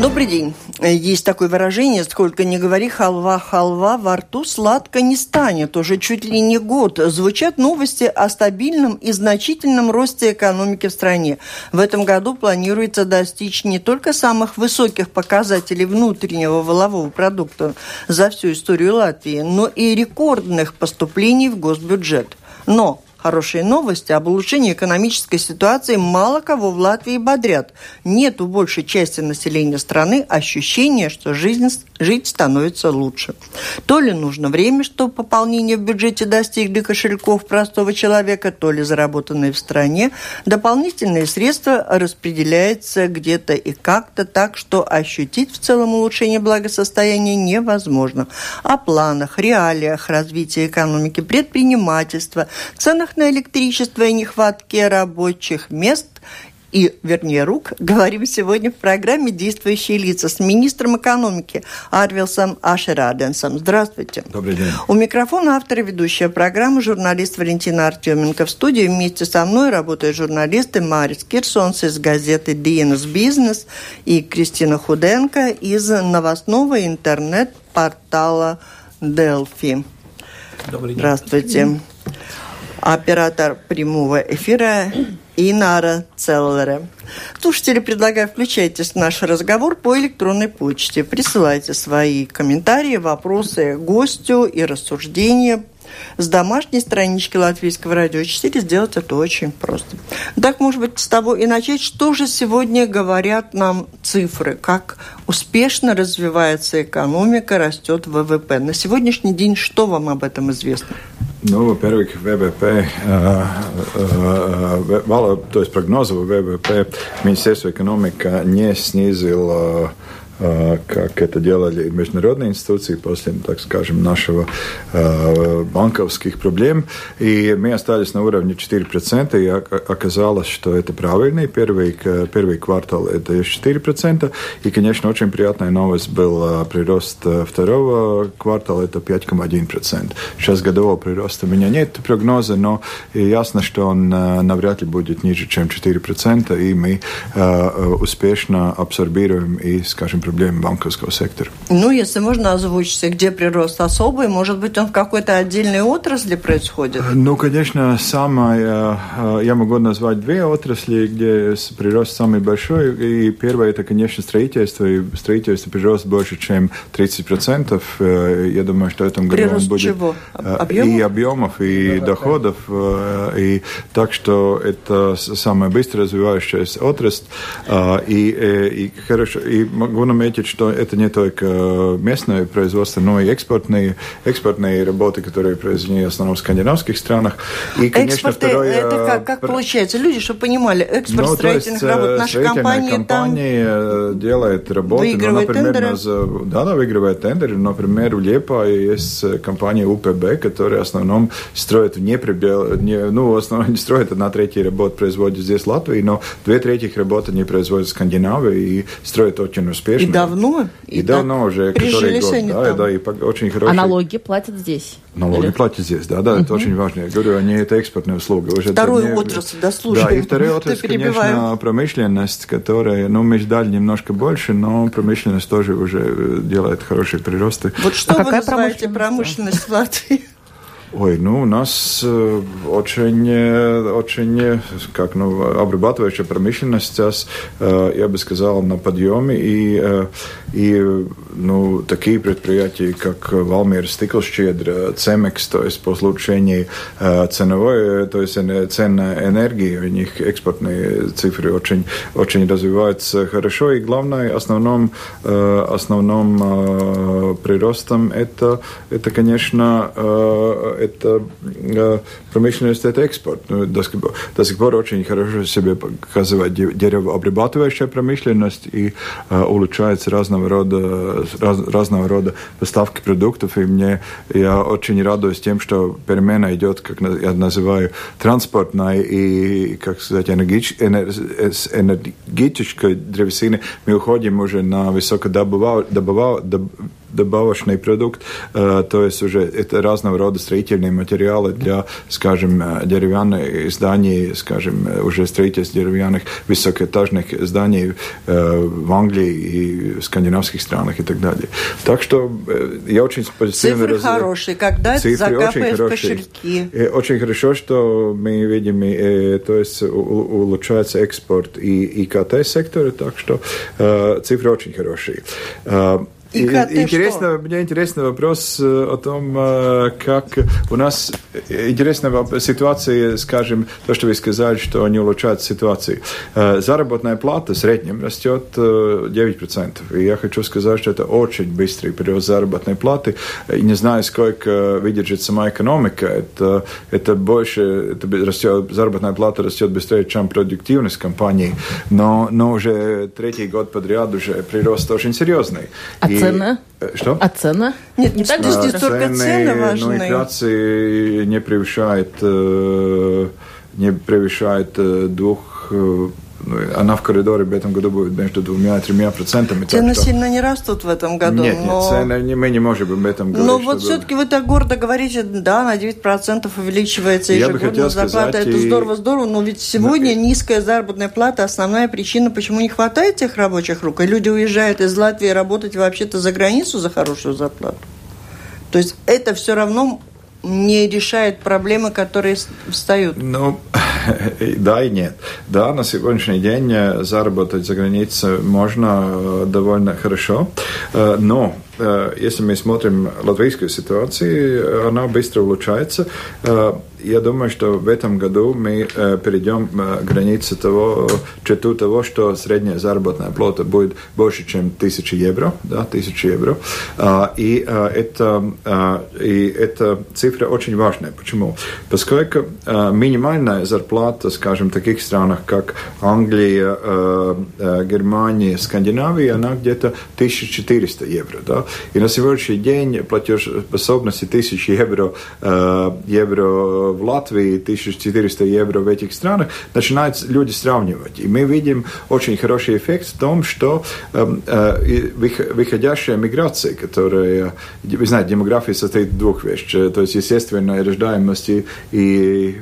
[0.00, 0.54] Добрый день.
[0.80, 5.76] Есть такое выражение, сколько не говори, халва, халва, во рту сладко не станет.
[5.76, 11.38] Уже чуть ли не год звучат новости о стабильном и значительном росте экономики в стране.
[11.72, 17.74] В этом году планируется достичь не только самых высоких показателей внутреннего волового продукта
[18.08, 22.36] за всю историю Латвии, но и рекордных поступлений в госбюджет.
[22.66, 27.72] Но Хорошие новости об улучшении экономической ситуации мало кого в Латвии бодрят.
[28.02, 31.68] Нет у большей части населения страны ощущения, что жизнь,
[32.00, 33.36] жить становится лучше.
[33.86, 39.52] То ли нужно время, чтобы пополнение в бюджете достигли кошельков простого человека, то ли заработанные
[39.52, 40.10] в стране
[40.44, 48.26] дополнительные средства распределяются где-то и как-то так, что ощутить в целом улучшение благосостояния невозможно.
[48.64, 56.06] О планах, реалиях развития экономики, предпринимательства, ценах на электричество и нехватке рабочих мест
[56.72, 63.58] и, вернее, рук, говорим сегодня в программе «Действующие лица» с министром экономики Арвилсом Ашераденсом.
[63.58, 64.24] Здравствуйте.
[64.32, 64.72] Добрый день.
[64.88, 68.46] У микрофона автор и ведущая программы журналист Валентина Артеменко.
[68.46, 73.66] В студии вместе со мной работают журналисты Марис Кирсонс из газеты «Диенус Бизнес»
[74.06, 78.58] и Кристина Худенко из новостного интернет-портала
[79.00, 79.84] «Делфи».
[80.70, 81.00] Добрый день.
[81.00, 81.80] Здравствуйте
[82.82, 84.92] оператор прямого эфира
[85.36, 86.82] Инара Целлера.
[87.40, 91.04] Слушатели, предлагаю, включайтесь в наш разговор по электронной почте.
[91.04, 95.62] Присылайте свои комментарии, вопросы гостю и рассуждения
[96.18, 99.96] с домашней странички Латвийского радио 4 сделать это очень просто.
[100.40, 101.80] Так, может быть, с того и начать.
[101.80, 104.54] Что же сегодня говорят нам цифры?
[104.54, 108.58] Как успешно развивается экономика, растет ВВП?
[108.58, 110.96] На сегодняшний день что вам об этом известно?
[111.44, 113.44] Ну, во-первых, ВВП, э,
[113.94, 116.86] э, э, то есть прогнозы ВВП
[117.24, 119.88] Министерства экономики не снизил Э,
[120.86, 124.46] как это делали международные институции после, так скажем, нашего
[124.92, 126.84] э, банковских проблем.
[127.18, 131.46] И мы остались на уровне 4%, и оказалось, что это правильный.
[131.46, 131.96] Первый,
[132.32, 134.32] первый квартал это 4%.
[134.64, 140.12] И, конечно, очень приятная новость был э, прирост второго квартала, это 5,1%.
[140.38, 142.80] Сейчас годового прироста у меня нет прогноза, но
[143.14, 147.00] ясно, что он навряд ли будет ниже, чем 4%, и мы
[148.00, 151.50] успешно абсорбируем и, скажем, проблемы банковского сектора.
[151.68, 157.02] Ну, если можно озвучить, где прирост особый, может быть, он в какой-то отдельной отрасли происходит?
[157.12, 162.94] Ну, конечно, самое, э, я могу назвать две отрасли, где прирост самый большой.
[162.94, 164.86] И первое, это, конечно, строительство.
[164.86, 167.82] И строительство прирост больше, чем 30%.
[167.98, 169.82] Э, я думаю, что в этом году прирост он будет...
[169.82, 170.14] чего?
[170.34, 170.94] Э, объемов?
[170.94, 172.56] И объемов, и да, доходов.
[173.36, 173.62] И
[173.92, 177.24] так что это самая быстро развивающаяся отрасль.
[178.06, 181.46] И, и, хорошо, и могу заметить, что это не только
[181.98, 187.36] местное производство, но и экспортные, экспортные работы, которые произведены в основном в скандинавских странах.
[187.80, 188.72] И, конечно, Экспорты, второе...
[188.72, 189.98] Это как, как получается?
[189.98, 195.32] Люди, чтобы понимали, экспорт ну, строительных есть, работ, наша компания компания там делает работы, ну,
[195.32, 197.56] например, нас, да, да, выигрывает тендеры.
[197.56, 203.36] Например, в Лепае есть компания УПБ, которая в основном строит вне предел, не, ну, в
[203.36, 207.44] основном не строит, одна третья работ производит здесь в Латвии, но две трети работ они
[207.44, 210.01] производят в Скандинавии и строят очень успешно.
[210.02, 210.68] И давно?
[210.86, 212.32] И, и давно уже, который год.
[212.48, 212.76] Да, там.
[212.76, 213.70] да, и очень хороший.
[213.70, 214.98] А налоги платят здесь?
[215.14, 215.52] Налоги Или?
[215.52, 216.42] платят здесь, да, да, угу.
[216.42, 217.02] это очень важно.
[217.02, 218.58] Я говорю, они это экспортная услуга.
[218.58, 219.12] Уже Вторую не...
[219.12, 220.04] отрасль, да, слушай.
[220.04, 225.74] Да, и вторая отрасль, конечно, промышленность, которая, ну, мы ждали немножко больше, но промышленность тоже
[225.74, 227.72] уже делает хорошие приросты.
[227.82, 230.22] Вот что а вы какая называете промышленность в Латвии?
[230.94, 234.58] Ой, ну у нас э, очень, э, очень, э,
[234.92, 237.26] как, ну, обрабатывающая промышленность сейчас,
[237.60, 239.38] я бы сказал, на подъеме.
[239.38, 239.82] И,
[240.52, 246.66] и ну, такие предприятия, как Валмира Стиклщедра, Цемекс, то есть по случению
[247.30, 253.72] ценовой, то есть цен энергии, у них экспортные цифры очень, очень развиваются хорошо.
[253.72, 254.92] И главное, основном,
[255.24, 259.90] основном приростом это, это конечно,
[260.84, 261.98] это э,
[262.32, 263.42] промышленность, это экспорт.
[263.48, 263.92] Ну, до, сих,
[264.36, 268.94] до сих пор очень хорошо себе показывает деревообрабатывающая промышленность и
[269.30, 273.58] э, улучшается разного рода, раз, разного рода поставки продуктов.
[273.58, 274.00] И мне
[274.32, 280.76] я очень радуюсь тем, что перемена идет, как я называю, транспортная и, как сказать, энергич,
[280.78, 283.60] с энергетической древесины.
[283.86, 286.68] Мы уходим уже на высокодобывающую
[287.12, 291.84] добавочный продукт, то есть уже это разного рода строительные материалы для,
[292.22, 297.94] скажем, деревянных зданий, скажем, уже строительство деревянных высокоэтажных зданий
[298.26, 301.48] в Англии и в скандинавских странах и так далее.
[301.84, 302.30] Так что
[302.86, 303.86] я очень позитивно...
[303.86, 304.02] Цифры раз...
[304.04, 306.70] хорошие, когда Цифры закапает в кошельки.
[306.92, 308.80] Очень хорошо, что мы видим,
[309.40, 313.40] то есть улучшается экспорт и ИКТ сектора, так что
[314.22, 315.24] цифры очень хорошие.
[316.32, 320.38] И, интересно, мне интересный вопрос э, о том, э, как
[320.70, 321.12] у нас
[321.48, 326.00] интересная ситуация, скажем, то, что вы сказали, что не улучшает ситуацию.
[326.34, 329.98] Э, заработная плата в среднем растет 9%.
[329.98, 333.14] И я хочу сказать, что это очень быстрый прирост заработной платы.
[333.48, 336.06] Не знаю, сколько выдержит сама экономика.
[336.06, 337.62] Это, это больше,
[337.92, 341.54] это растет, заработная плата растет быстрее, чем продуктивность компании.
[341.90, 345.68] Но, но уже третий год подряд уже прирост очень серьезный.
[346.00, 346.58] А и цена?
[346.80, 347.18] Э, что?
[347.20, 347.74] А цена?
[347.96, 349.98] Нет, не так здесь только цены важны.
[349.98, 353.28] Ну, инфляция не превышает, э,
[353.74, 355.72] не превышает э, двух
[356.76, 359.64] она в коридоре в этом году будет между двумя и тремя процентами.
[359.64, 360.04] Цены что...
[360.04, 361.42] сильно не растут в этом году.
[361.42, 361.80] Нет, но...
[361.80, 363.46] нет цены мы не можем об этом говорить.
[363.46, 368.38] Но вот все-таки вы так гордо говорите, да, на 9% увеличивается ежегодно зарплата.
[368.38, 368.66] Это и...
[368.66, 370.22] здорово, здорово, но ведь сегодня но...
[370.22, 374.00] низкая заработная плата основная причина, почему не хватает тех рабочих рук.
[374.00, 377.78] И люди уезжают из Латвии работать вообще-то за границу за хорошую зарплату.
[378.70, 380.00] То есть это все равно
[380.42, 382.36] не решает проблемы, которые
[382.68, 383.16] встают?
[383.16, 383.60] Ну,
[384.56, 385.16] да и нет.
[385.48, 390.50] Да, на сегодняшний день э, заработать за границей можно э, довольно хорошо,
[390.92, 391.54] э, но
[392.20, 396.06] если мы смотрим латвийскую ситуацию, она быстро улучшается
[397.04, 401.08] я думаю, что в этом году мы э, перейдем э, границу того,
[401.44, 406.56] черту того, что средняя заработная плата будет больше, чем 1000 евро, да, 1000 евро.
[406.98, 408.42] А, и, а, это,
[409.20, 411.12] и эта цифра очень важная.
[411.12, 411.56] Почему?
[411.90, 416.76] Поскольку минимальная зарплата, скажем, в таких странах, как Англия,
[417.58, 421.38] Германия, Скандинавия, она где-то 1400 евро.
[421.46, 421.64] Да?
[421.94, 425.12] И на сегодняшний день платежеспособности 1000 евро,
[426.06, 431.18] евро в Латвии 1400 евро в этих странах, начинают люди сравнивать.
[431.18, 435.10] И мы видим очень хороший эффект в том, что э, э,
[435.54, 441.50] выходящая миграция, которая, вы знаете, демография состоит из двух вещей, то есть естественная рождаемость
[441.92, 442.56] и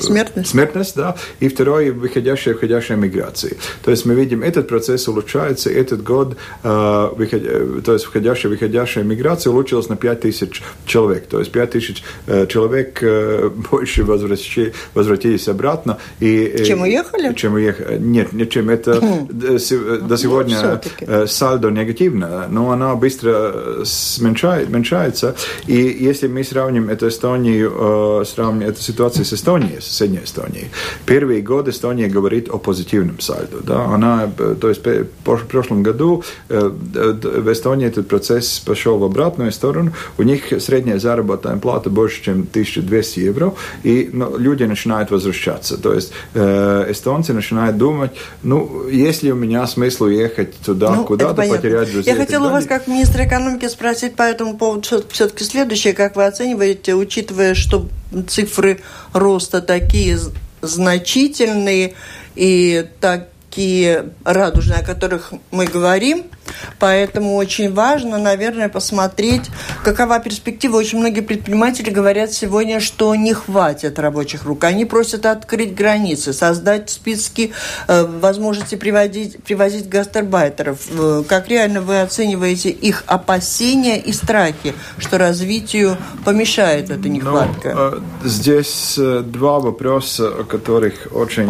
[0.00, 0.50] смертность.
[0.50, 3.52] смертность, да, и второе, выходящая входящая миграция.
[3.84, 8.50] То есть мы видим, этот процесс улучшается, этот год, э, выход, э, то есть входящая,
[8.50, 14.04] выходящая миграция улучшилась на 5 тысяч человек, то есть 5 тысяч э, человек э, больше
[14.04, 15.98] возвращи, возвратились обратно.
[16.20, 17.34] И, э, чем уехали?
[17.34, 17.98] Чем уехали.
[17.98, 19.28] Нет, не чем, это хм.
[19.30, 23.84] до сегодня ну, сальдо негативно, но она быстро
[24.18, 25.34] уменьшается,
[25.66, 30.68] и если мы сравним эту Эстонию, сравним эту ситуацию с Эстонией, с соседней Эстонией.
[31.06, 33.58] Первые годы Эстония говорит о позитивном сальдо.
[33.62, 33.84] Да?
[33.84, 34.30] Она,
[34.60, 39.92] то есть в прошлом году в Эстонии этот процесс пошел в обратную сторону.
[40.18, 45.76] У них средняя заработная плата больше, чем 1200 евро, и ну, люди начинают возвращаться.
[45.76, 51.42] То есть эстонцы начинают думать, ну, есть ли у меня смысл ехать туда, ну, куда-то
[51.42, 52.12] потерять друзей.
[52.12, 55.92] Я хотела вас, как министра экономики, спросить по этому поводу все-таки следующее.
[55.92, 57.86] Как вы оцениваете, учитывая, что
[58.28, 58.80] цифры
[59.12, 60.18] роста такие
[60.62, 61.94] значительные
[62.34, 66.24] и такие радужные, о которых мы говорим–
[66.78, 69.50] Поэтому очень важно, наверное, посмотреть,
[69.82, 70.76] какова перспектива.
[70.76, 74.64] Очень многие предприниматели говорят сегодня, что не хватит рабочих рук.
[74.64, 77.52] Они просят открыть границы, создать списки
[77.86, 80.78] э, возможности приводить, привозить гастарбайтеров.
[80.90, 88.00] Э, как реально вы оцениваете их опасения и страхи, что развитию помешает эта нехватка?
[88.22, 91.48] Ну, здесь э, два вопроса, о которых очень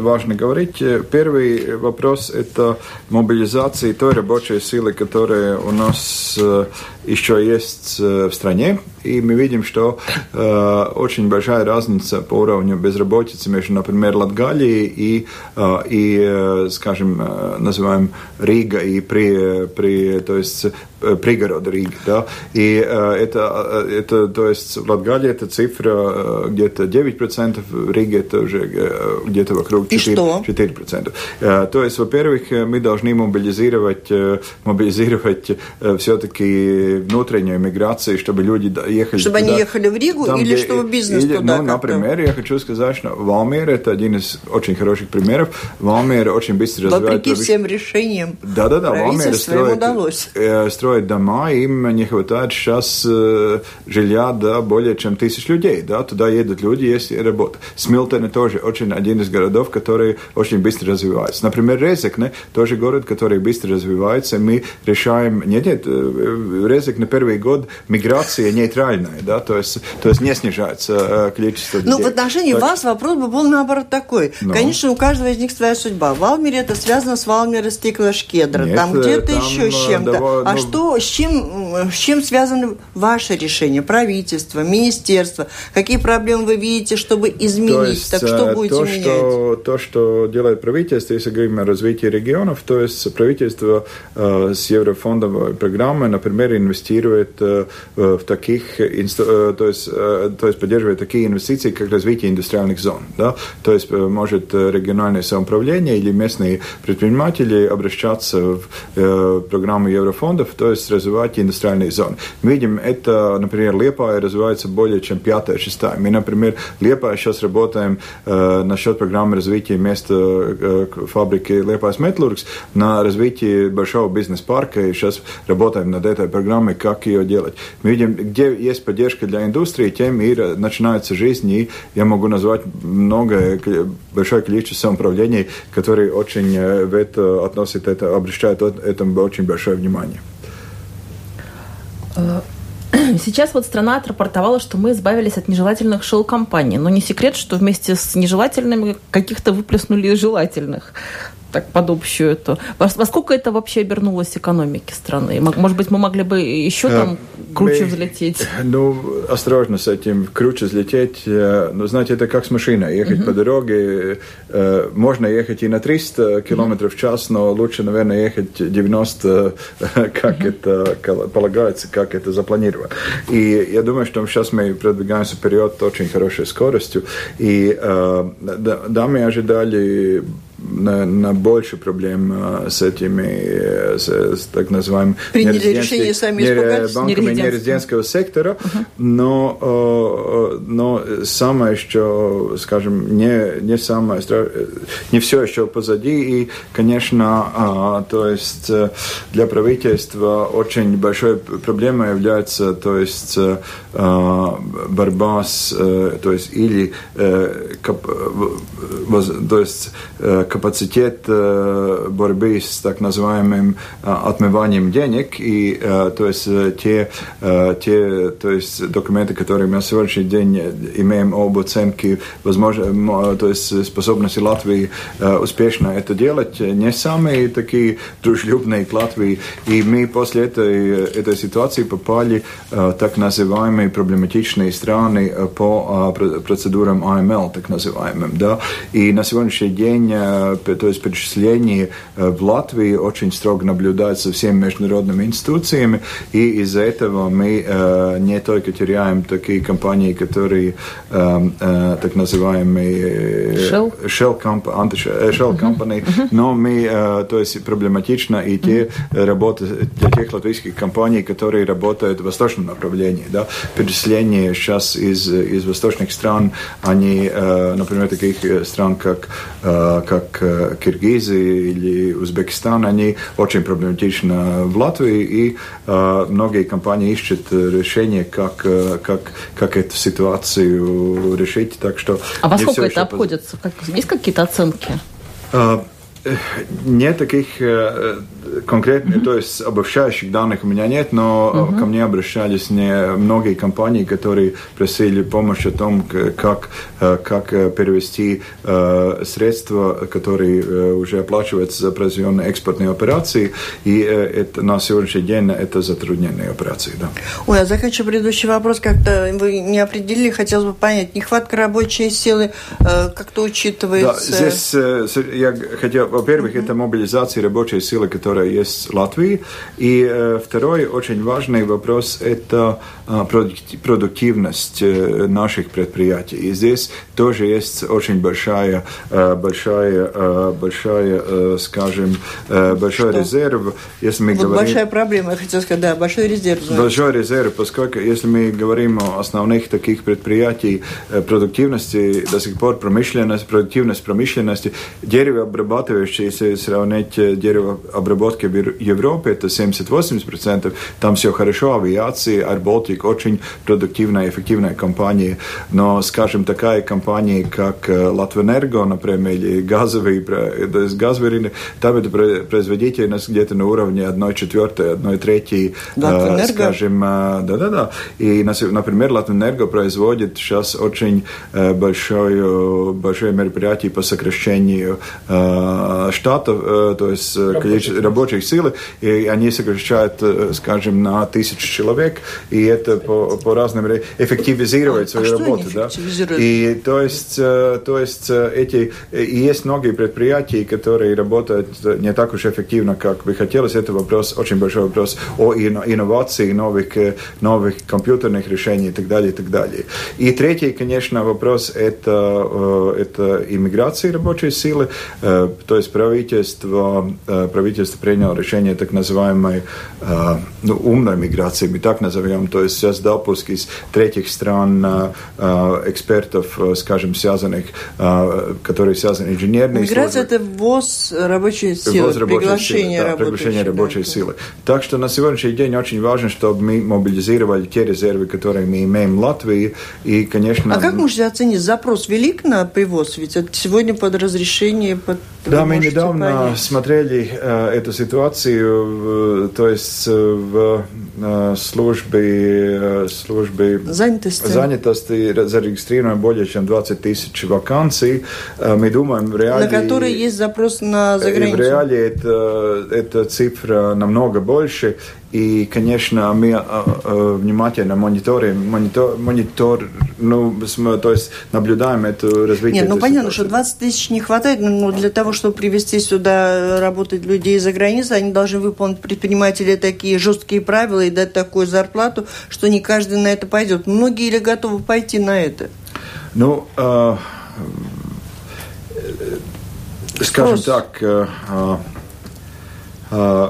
[0.00, 0.82] важно говорить.
[1.10, 2.78] Первый вопрос– это
[3.10, 6.38] мобилизация той рабочей силы, которая у нас
[7.06, 8.80] еще есть э, в стране.
[9.04, 9.98] И мы видим, что
[10.32, 17.20] э, очень большая разница по уровню безработицы между, например, Латгалией и, э, и э, скажем,
[17.20, 20.66] э, называем Рига и при, при то есть
[21.22, 21.92] пригород Рига.
[22.04, 22.26] Да?
[22.52, 28.40] И э, это, это, то есть в Латгалии эта цифра где-то 9%, в Риге это
[28.40, 30.44] уже где-то вокруг 4%.
[30.46, 31.12] 4%.
[31.40, 34.10] Э, то есть, во-первых, мы должны мобилизировать,
[34.64, 35.50] мобилизировать
[35.98, 40.56] все-таки внутренней миграции, чтобы люди ехали Чтобы туда, они ехали в Ригу там, или где,
[40.56, 41.58] чтобы бизнес или, туда?
[41.58, 45.74] Ну, например, я хочу сказать, что Валмир это один из очень хороших примеров.
[45.80, 47.26] Валмир очень быстро развивает...
[47.26, 50.30] Вопреки всем решениям Да-да-да, Валмир строит, удалось.
[50.34, 55.82] Э, строит дома, им не хватает сейчас э, жилья да, более чем тысяч людей.
[55.82, 56.02] Да?
[56.02, 57.58] Туда едут люди, есть работа.
[57.76, 61.44] Смилтон тоже очень один из городов, который очень быстро развивается.
[61.44, 64.38] Например, Резекне тоже город, который быстро развивается.
[64.38, 65.42] Мы решаем...
[65.46, 65.86] Нет, нет,
[66.86, 71.90] э, Резекне первый год миграция нейтральная, да, то есть, то есть не снижается количество людей.
[71.90, 72.62] Ну, в отношении так...
[72.62, 74.32] вас вопрос бы был наоборот такой.
[74.40, 74.52] Ну.
[74.52, 76.14] Конечно, у каждого из них своя судьба.
[76.14, 78.66] В Валмире это связано с Валмире стекла Шкедра.
[78.74, 80.12] Там где-то еще с чем-то.
[80.12, 80.58] Да, а ну...
[80.58, 83.82] что, с чем, с чем связаны ваши решения?
[83.82, 85.46] Правительство, министерство?
[85.74, 87.74] Какие проблемы вы видите, чтобы изменить?
[87.74, 89.02] То есть, так что будете то, менять?
[89.02, 94.70] Что, то, что делает правительство, если говорим о развитии регионов, то есть правительство э, с
[94.70, 96.75] еврофондовой программой, например, инвестирует
[97.40, 97.64] э,
[97.96, 103.02] в таких, э, то есть, э, то есть поддерживает такие инвестиции, как развитие индустриальных зон.
[103.16, 103.34] Да?
[103.62, 108.62] То есть э, может э, региональное самоуправление или местные предприниматели обращаться в
[108.96, 112.16] э, программу еврофондов, то есть развивать индустриальные зоны.
[112.42, 115.96] Видим, это, например, Лепая развивается более чем пятая, шестая.
[115.98, 123.02] Мы, например, Лепая сейчас работаем э, насчет программы развития места э, фабрики Лепайс Метлургс на
[123.02, 127.54] развитии большого бизнес-парка и сейчас работаем над этой программой, как ее делать.
[127.82, 132.62] Мы видим, где есть поддержка для индустрии, тем и начинается жизнь, и я могу назвать
[132.82, 133.58] много,
[134.14, 140.20] большое количество самоуправлений, которые очень в это относят, это, обращают этому очень большое внимание.
[143.24, 146.78] Сейчас вот страна отрапортовала, что мы избавились от нежелательных шел-компаний.
[146.78, 150.92] Но не секрет, что вместе с нежелательными каких-то выплеснули желательных
[151.56, 152.58] так под общую эту.
[152.78, 155.40] Во, во сколько это вообще обернулось экономике страны?
[155.40, 158.46] Может быть, мы могли бы еще там э, круче мы, взлететь?
[158.64, 158.96] Ну,
[159.30, 160.26] осторожно с этим.
[160.32, 162.98] Круче взлететь, ну, знаете, это как с машиной.
[162.98, 163.24] Ехать uh-huh.
[163.24, 164.18] по дороге,
[164.50, 169.54] э, можно ехать и на 300 километров в час, но лучше, наверное, ехать 90,
[169.94, 170.48] как uh-huh.
[170.48, 172.90] это полагается, как это запланировано.
[173.30, 177.04] И я думаю, что сейчас мы продвигаемся вперед очень хорошей скоростью.
[177.38, 180.22] И да, мы ожидали
[180.58, 186.42] на, на больше проблем э, с этими, э, с, с так называемым Приняли решение сами
[186.42, 188.86] не, банками нерезидентского сектора, uh-huh.
[188.98, 194.22] но, э, но самое еще, скажем, не, не самое,
[195.12, 198.70] не все еще позади, и, конечно, то есть
[199.32, 203.38] для правительства очень большой проблемой является, то есть
[203.92, 207.52] борьба с, то есть или, то
[209.60, 209.90] есть
[210.56, 215.78] капацитет борьбы с так называемым отмыванием денег, и
[216.16, 216.44] то есть
[216.82, 217.10] те,
[217.84, 220.56] те то есть документы, которые мы на сегодняшний день
[220.96, 224.88] имеем об оценке возможно, то есть способности Латвии
[225.20, 231.82] успешно это делать, не самые такие дружелюбные к Латвии, и мы после этой, этой ситуации
[231.82, 236.14] попали так называемые проблематичные страны по
[236.46, 238.58] процедурам AML, так называемым, да,
[238.94, 240.14] и на сегодняшний день
[240.56, 246.00] то есть перечисление э, в Латвии очень строго наблюдается всеми международными институциями,
[246.32, 250.74] и из-за этого мы э, не только теряем такие компании, которые
[251.10, 251.50] э,
[252.02, 259.64] так называемые Shell, shell, comp, shell company, но мы, то есть проблематично и те работы
[260.00, 266.12] для тех латвийских компаний, которые работают в восточном направлении, да, перечисление сейчас из, из восточных
[266.12, 266.52] стран,
[266.82, 267.30] они,
[267.76, 269.28] например, таких стран, как,
[269.62, 275.56] как как Киргизия или Узбекистан, они очень проблематичны в Латвии, и
[275.86, 278.56] многие компании ищут решение, как,
[279.02, 281.78] как, как эту ситуацию решить.
[281.78, 283.56] Так что а во сколько это обходится?
[283.62, 284.98] Как, есть какие-то оценки?
[286.84, 288.20] Нет таких э,
[288.66, 289.24] конкретных, mm-hmm.
[289.24, 291.78] то есть обобщающих данных у меня нет, но mm-hmm.
[291.78, 296.02] ко мне обращались не многие компании, которые просили помощь о том,
[296.36, 298.42] как, э, как э, перевести
[299.24, 303.52] средства, которые уже оплачиваются за произведенные экспортные операции,
[303.84, 306.92] и это на сегодняшний день это затрудненные операции.
[307.00, 307.08] Да.
[307.46, 312.52] Ой, а заканчивая предыдущий вопрос, как-то вы не определили, хотелось бы понять, нехватка рабочей силы
[312.78, 314.32] как-то учитывается?
[314.32, 314.74] Да, здесь
[315.32, 316.64] я хотел, во-первых, mm-hmm.
[316.64, 319.40] это мобилизация рабочей силы, которая есть Латвия.
[319.76, 322.80] И второй очень важный вопрос– это
[323.82, 326.36] продуктивность наших предприятий.
[326.36, 332.16] И здесь тоже есть очень большая, большая, большая, скажем,
[332.48, 333.20] большой что?
[333.20, 333.74] резерв.
[334.00, 334.64] Если мы вот говорим...
[334.64, 336.60] большая проблема, я хотел сказать, да, большой резерв.
[336.76, 340.82] Большой резерв, поскольку если мы говорим о основных таких предприятий
[341.28, 344.72] продуктивности, до сих пор промышленность, продуктивность промышленности,
[346.06, 354.28] деревообрабатывающие, если сравнить деревообработки в Европе, это 70-80%, там все хорошо, авиация, Air очень продуктивная,
[354.28, 355.38] эффективная компания,
[355.70, 362.10] но, скажем, такая компания, как Латвэнерго, например, или газовые, газовые, там это
[362.50, 365.74] производительность где-то на уровне 1 четвертой, 1 третьей,
[366.48, 367.90] скажем, да-да-да.
[368.18, 374.98] И, например, Латвэнерго производит сейчас очень большое, большое мероприятие по сокращению
[376.12, 380.22] штатов, то есть количество рабочих сил, и они сокращают,
[380.52, 383.86] скажем, на тысячу человек, и это по, по разным
[384.18, 385.88] эффективизировать а, свою а работу, да.
[386.38, 392.46] И то есть, то есть эти и есть многие предприятия, которые работают не так уж
[392.46, 393.74] эффективно, как бы хотелось.
[393.74, 396.94] Это вопрос, очень большой вопрос о инновации, новых,
[397.40, 399.84] новых компьютерных решений и так далее, и так далее.
[400.18, 404.88] И третий, конечно, вопрос это, это иммиграция рабочей силы,
[405.20, 409.62] то есть правительство, правительство приняло решение так называемой
[410.62, 417.14] ну, умной миграции, мы так назовем, то есть сейчас допуск из третьих стран экспертов, скажем,
[417.14, 417.66] связанных,
[417.96, 424.02] которые связаны инженерной Миграция– это ввоз рабочей силы, ввоз рабочей приглашение, силы, да, приглашение рабочей
[424.02, 424.04] да.
[424.04, 424.34] силы.
[424.64, 429.16] Так что на сегодняшний день очень важно, чтобы мы мобилизировали те резервы, которые мы имеем
[429.16, 429.74] в Латвии.
[430.04, 430.74] И, конечно...
[430.74, 433.18] А как можете оценить, запрос велик на привоз?
[433.18, 436.58] Ведь сегодня под разрешение, под да, мы недавно понять.
[436.58, 440.84] смотрели э, эту ситуацию, то есть в
[441.18, 444.46] э, службе, э, службе занятости.
[444.46, 448.24] занятости зарегистрировано более чем 20 тысяч вакансий.
[448.58, 449.64] Э, мы думаем, в реале...
[449.64, 451.56] На которые есть запрос на заграницу.
[451.56, 454.96] В реале это, эта цифра намного больше.
[455.32, 460.56] И, конечно, мы э, внимательно мониторим, монитор, монитор, ну,
[461.02, 462.82] то есть наблюдаем это развитие.
[462.82, 463.48] Нет, ну понятно, ситуации.
[463.48, 468.12] что 20 тысяч не хватает, но для того, чтобы привести сюда работать людей из-за границы,
[468.12, 473.28] они должны выполнить предприниматели такие жесткие правила и дать такую зарплату, что не каждый на
[473.28, 473.88] это пойдет.
[473.88, 475.70] Многие ли готовы пойти на это?
[476.34, 477.16] Ну, э,
[480.20, 481.26] скажем так, э,
[483.10, 483.48] э,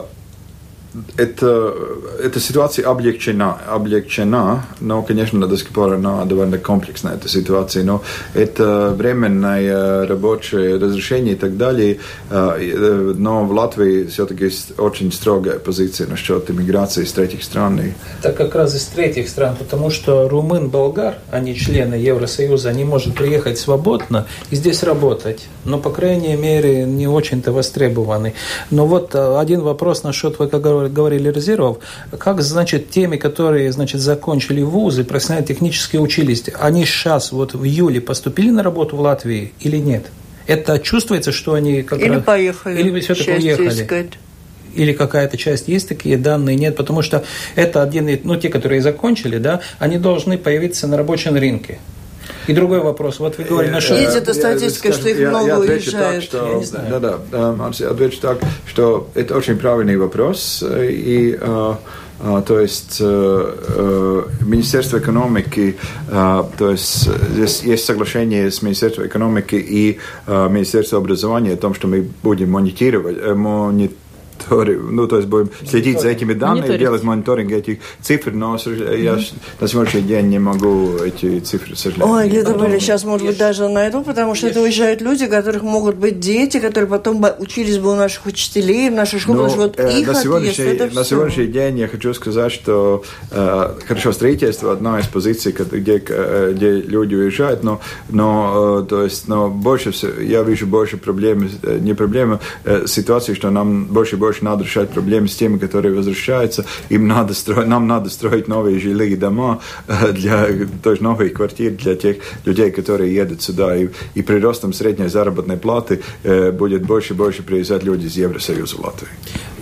[1.17, 1.75] это,
[2.23, 8.03] эта ситуация облегчена, облегчена, но, конечно, до сих пор она довольно комплексная, эта ситуация, но
[8.35, 11.99] это временное рабочее разрешение и так далее,
[12.31, 17.81] но в Латвии все-таки очень строгая позиция насчет иммиграции из третьих стран.
[18.21, 23.15] Это как раз из третьих стран, потому что румын, болгар, они члены Евросоюза, они могут
[23.15, 28.35] приехать свободно и здесь работать, но, по крайней мере, не очень-то востребованы.
[28.71, 31.79] Но вот один вопрос насчет, вы как говорили, говорили резервов,
[32.19, 38.51] как, значит, теми, которые, значит, закончили вузы, профессионально-технические училища, они сейчас вот в июле поступили
[38.51, 40.07] на работу в Латвии или нет?
[40.47, 42.25] Это чувствуется, что они как Или раз...
[42.25, 42.81] поехали.
[42.81, 43.69] Или все-таки уехали.
[43.69, 44.11] Искать
[44.77, 49.39] или какая-то часть есть такие данные, нет, потому что это один, ну, те, которые закончили,
[49.39, 51.79] да, они должны появиться на рабочем рынке.
[52.47, 53.19] И другой вопрос.
[53.19, 53.99] Вот вы говорили насчет...
[53.99, 56.31] Есть эта статистика, что их много уезжает.
[56.31, 60.63] Так, что, да, да, да, отвечу так, что это очень правильный вопрос.
[60.67, 61.39] И
[62.47, 65.77] то есть Министерство экономики,
[66.09, 72.09] то есть здесь есть соглашение с Министерством экономики и Министерством образования о том, что мы
[72.23, 73.97] будем монитировать, монитировать
[74.51, 79.19] ну, то есть будем следить за этими данными, делать мониторинг этих цифр, но я
[79.61, 82.05] на сегодняшний день не могу эти цифры, сожалеть.
[82.05, 85.63] Ой, Лида Валя, сейчас, может быть, даже найду, потому что это уезжают люди, у которых
[85.63, 89.79] могут быть дети, которые потом учились бы у наших учителей, в нашей школе, ну, вот
[89.79, 94.73] э, их на сегодняшний, отъезд, на сегодняшний день я хочу сказать, что э, хорошо, строительство
[94.73, 99.91] одна из позиций, где, э, где люди уезжают, но, но, э, то есть, но больше
[99.91, 101.49] всего, я вижу больше проблем,
[101.81, 105.95] не проблемы, э, ситуации, что нам больше и больше надо решать проблемы с теми, которые
[105.95, 106.65] возвращаются.
[106.89, 110.47] Им надо строить, нам надо строить новые жилые дома э, для
[110.83, 113.77] то новые квартиры для тех людей, которые едут сюда.
[113.77, 118.17] И, и при ростом средней заработной платы э, будет больше и больше приезжать люди из
[118.17, 119.11] Евросоюза в Латвию.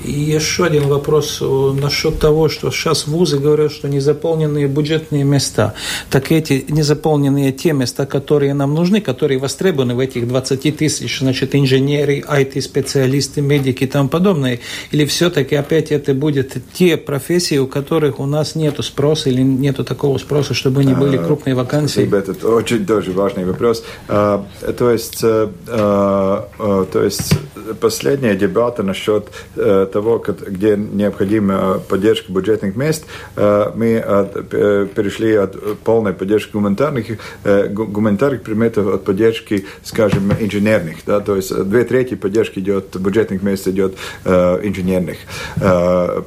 [0.04, 5.74] И еще один вопрос насчет того, что сейчас вузы говорят, что незаполненные бюджетные места.
[6.10, 11.54] Так эти незаполненные те места, которые нам нужны, которые востребованы в этих 20 тысяч, значит,
[11.54, 18.20] инженеры, IT-специалисты, медики и тому подобное, или все-таки опять это будет те профессии, у которых
[18.20, 22.08] у нас нет спроса или нет такого спроса, чтобы они были а, крупные вакансии?
[22.14, 23.84] Это очень тоже важный вопрос.
[24.08, 24.44] А,
[24.78, 26.48] то есть, то
[26.94, 27.34] есть
[27.80, 35.78] последняя дебаты насчет э, того, где необходима поддержка бюджетных мест, э, мы э, перешли от
[35.84, 37.06] полной поддержки гуманитарных,
[37.70, 40.96] гуманитарных предметов от поддержки, скажем, инженерных.
[41.06, 41.20] Да?
[41.20, 45.18] То есть две трети поддержки идет, бюджетных мест идет инженерных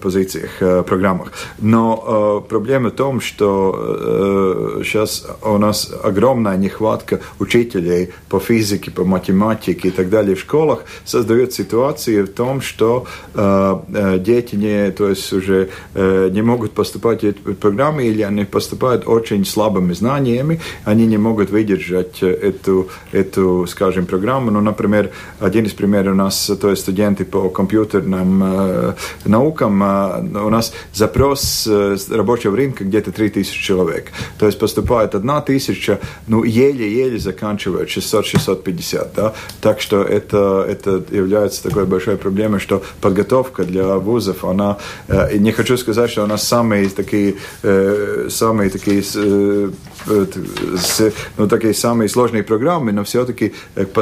[0.02, 1.32] позициях, программах.
[1.60, 9.90] Но проблема в том, что сейчас у нас огромная нехватка учителей по физике, по математике
[9.90, 13.57] и так далее в школах, создает ситуацию в том, что э, э,
[14.20, 19.08] дети не, то есть уже э, не могут поступать в эти программы или они поступают
[19.08, 24.52] очень слабыми знаниями, они не могут выдержать эту, эту скажем, программу.
[24.52, 28.94] Ну, например, один из примеров у нас, то есть студенты по компьютерным э,
[29.26, 34.12] наукам, э, у нас запрос э, рабочего рынка где-то 3000 человек.
[34.40, 41.64] То есть поступает одна тысяча, ну, еле-еле заканчивают 600-650, да, так что это, это является
[41.64, 46.90] такой большой проблемой, что подготовка для вузов, она, э, не хочу сказать, что она самые
[46.90, 49.70] такие, э, самые такие, э,
[51.38, 53.54] ну, такие самые сложные программы, но все-таки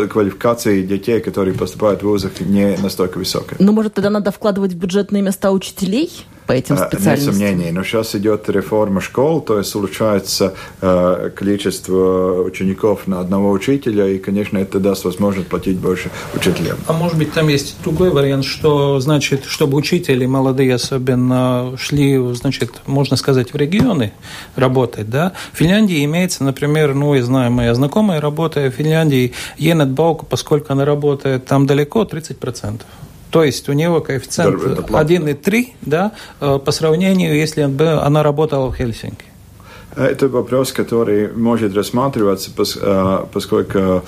[0.09, 3.57] квалификации детей, которые поступают в вузах, не настолько высокая.
[3.59, 6.25] Ну, может, тогда надо вкладывать в бюджетные места учителей?
[6.47, 7.37] По этим специальностям?
[7.37, 7.71] Нет сомнений.
[7.71, 14.17] Но сейчас идет реформа школ, то есть улучшается э, количество учеников на одного учителя, и,
[14.17, 16.77] конечно, это даст возможность платить больше учителям.
[16.87, 22.81] А может быть, там есть другой вариант, что, значит, чтобы учители молодые особенно шли, значит,
[22.85, 24.13] можно сказать, в регионы
[24.55, 25.33] работать, да?
[25.53, 30.73] В Финляндии имеется, например, ну, я знаю, моя знакомая работает в Финляндии, Енет Баука, поскольку
[30.73, 32.81] она работает там далеко, 30%.
[33.35, 39.25] То есть у него коэффициент 1,3 да, э, по сравнению, если она работала в Хельсинки.
[39.97, 44.03] Это вопрос, который может рассматриваться, э, поскольку ну,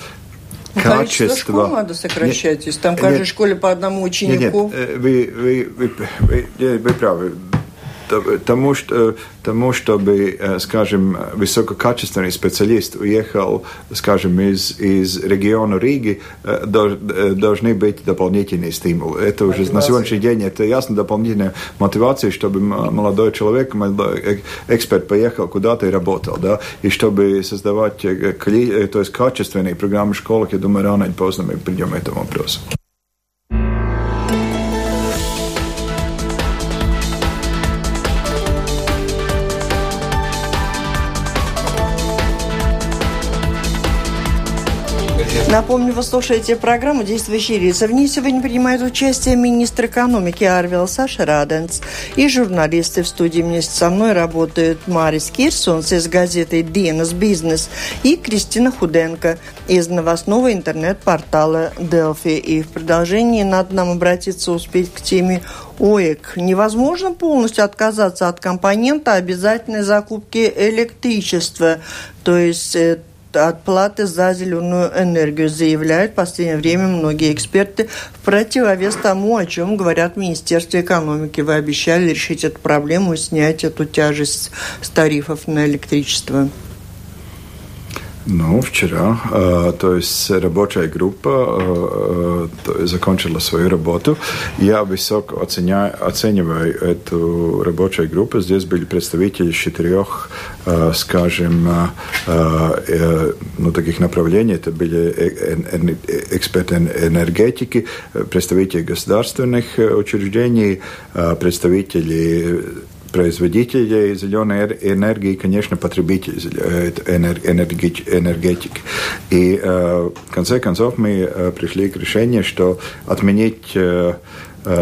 [0.82, 1.36] качество...
[1.36, 4.72] школ надо сокращать, нет, если там в каждой нет, школе по одному ученику.
[4.74, 7.32] Нет, нет, э, вы, вы, вы, вы, вы правы
[8.44, 18.04] тому, что, тому, чтобы, скажем, высококачественный специалист уехал, скажем, из, из региона Риги, должны быть
[18.04, 19.20] дополнительные стимулы.
[19.20, 19.74] Это уже мотивация.
[19.74, 25.90] на сегодняшний день это ясно дополнительная мотивация, чтобы молодой человек, молодой эксперт поехал куда-то и
[25.90, 31.12] работал, да, и чтобы создавать то есть качественные программы в школах, я думаю, рано или
[31.12, 32.60] поздно мы придем к этому вопросу.
[45.58, 47.88] Напомню, вы слушаете программу «Действующие лица».
[47.88, 51.80] В ней сегодня принимают участие министр экономики Арвел Саша Раденц
[52.14, 57.70] и журналисты в студии вместе со мной работают Марис Кирсонс из газеты «Dienas Бизнес»
[58.04, 62.38] и Кристина Худенко из новостного интернет-портала «Делфи».
[62.38, 65.42] И в продолжении надо нам обратиться успеть к теме
[65.80, 66.34] ОЭК.
[66.36, 71.78] Невозможно полностью отказаться от компонента обязательной закупки электричества.
[72.22, 72.76] То есть
[73.32, 79.36] э, от платы за зеленую энергию, заявляют в последнее время многие эксперты в противовес тому,
[79.36, 81.40] о чем говорят в Министерстве экономики.
[81.40, 86.48] Вы обещали решить эту проблему и снять эту тяжесть с тарифов на электричество.
[88.30, 89.18] Ну, вчера,
[89.78, 94.18] то есть рабочая группа закончила свою работу.
[94.58, 98.40] Я высоко оценяю, оцениваю эту рабочую группу.
[98.40, 100.28] Здесь были представители четырех,
[100.94, 101.70] скажем,
[102.26, 104.52] ну, таких направлений.
[104.54, 105.96] Это были
[106.30, 107.86] эксперты энергетики,
[108.30, 110.82] представители государственных учреждений,
[111.40, 112.62] представители
[113.12, 116.38] производителей зеленой энергии, конечно, потребители
[118.06, 118.80] энергетики.
[119.30, 123.76] И в конце концов мы пришли к решению, что отменить,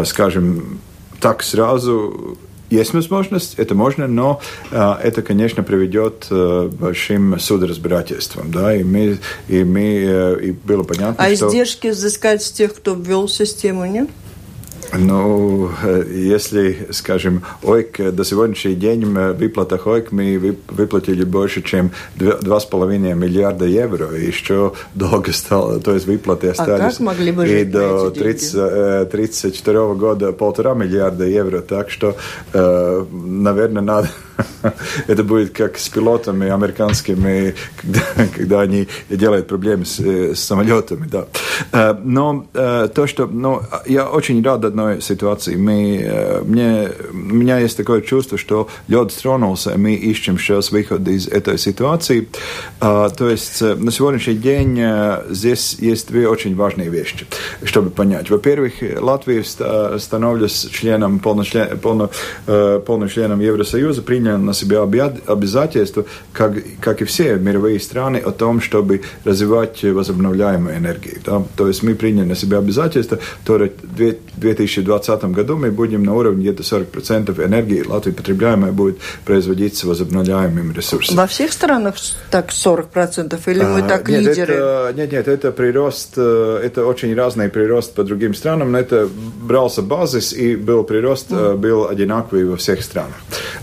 [0.05, 0.79] скажем,
[1.19, 2.37] так сразу
[2.69, 9.19] есть возможность, это можно, но э, это, конечно, приведет э, большим судоразбирательством, да, и мы,
[9.47, 11.45] и мы, э, и было понятно, а что...
[11.45, 14.09] А издержки взыскать с тех, кто ввел систему, нет?
[14.93, 15.69] Ну,
[16.09, 24.15] если, скажем, ОЙК до сегодняшнего дня выплата ОЙК мы выплатили больше, чем 2,5 миллиарда евро,
[24.15, 26.79] и еще долго стало, то есть выплаты остались.
[26.79, 32.15] А как могли бы жить И до 30, 34 года полтора миллиарда евро, так что,
[32.53, 34.09] наверное, надо
[35.07, 38.01] это будет как с пилотами американскими, когда,
[38.35, 41.07] когда они делают проблемы с, с самолетами.
[41.07, 41.27] Да.
[41.71, 43.27] Э, но э, то, что...
[43.27, 45.55] Ну, я очень рад одной ситуации.
[45.55, 50.71] Мы, э, мне, у меня есть такое чувство, что лед стронулся, и мы ищем сейчас
[50.71, 52.27] выход из этой ситуации.
[52.79, 54.79] То есть на сегодняшний день
[55.29, 57.25] здесь есть две очень важные вещи,
[57.63, 58.29] чтобы понять.
[58.29, 62.09] Во-первых, Латвия становится членом, полночлен, полно,
[62.45, 68.61] полным членом Евросоюза, принял на себя обязательство, как, как и все мировые страны, о том,
[68.61, 71.19] чтобы развивать возобновляемую энергию.
[71.25, 71.43] Да?
[71.55, 76.51] То есть мы приняли на себя обязательство, то в 2020 году мы будем на уровне
[76.51, 81.17] где-то 40% энергии Латвии потребляемой будет производиться возобновляемыми ресурсами.
[81.17, 81.95] Во всех странах
[82.31, 84.53] так 40% или мы а, так нет, лидеры?
[84.53, 89.09] Это, нет, нет, это прирост, э, это очень разный прирост по другим странам, но это
[89.41, 91.57] брался базис и был прирост, mm.
[91.57, 93.15] был одинаковый во всех странах.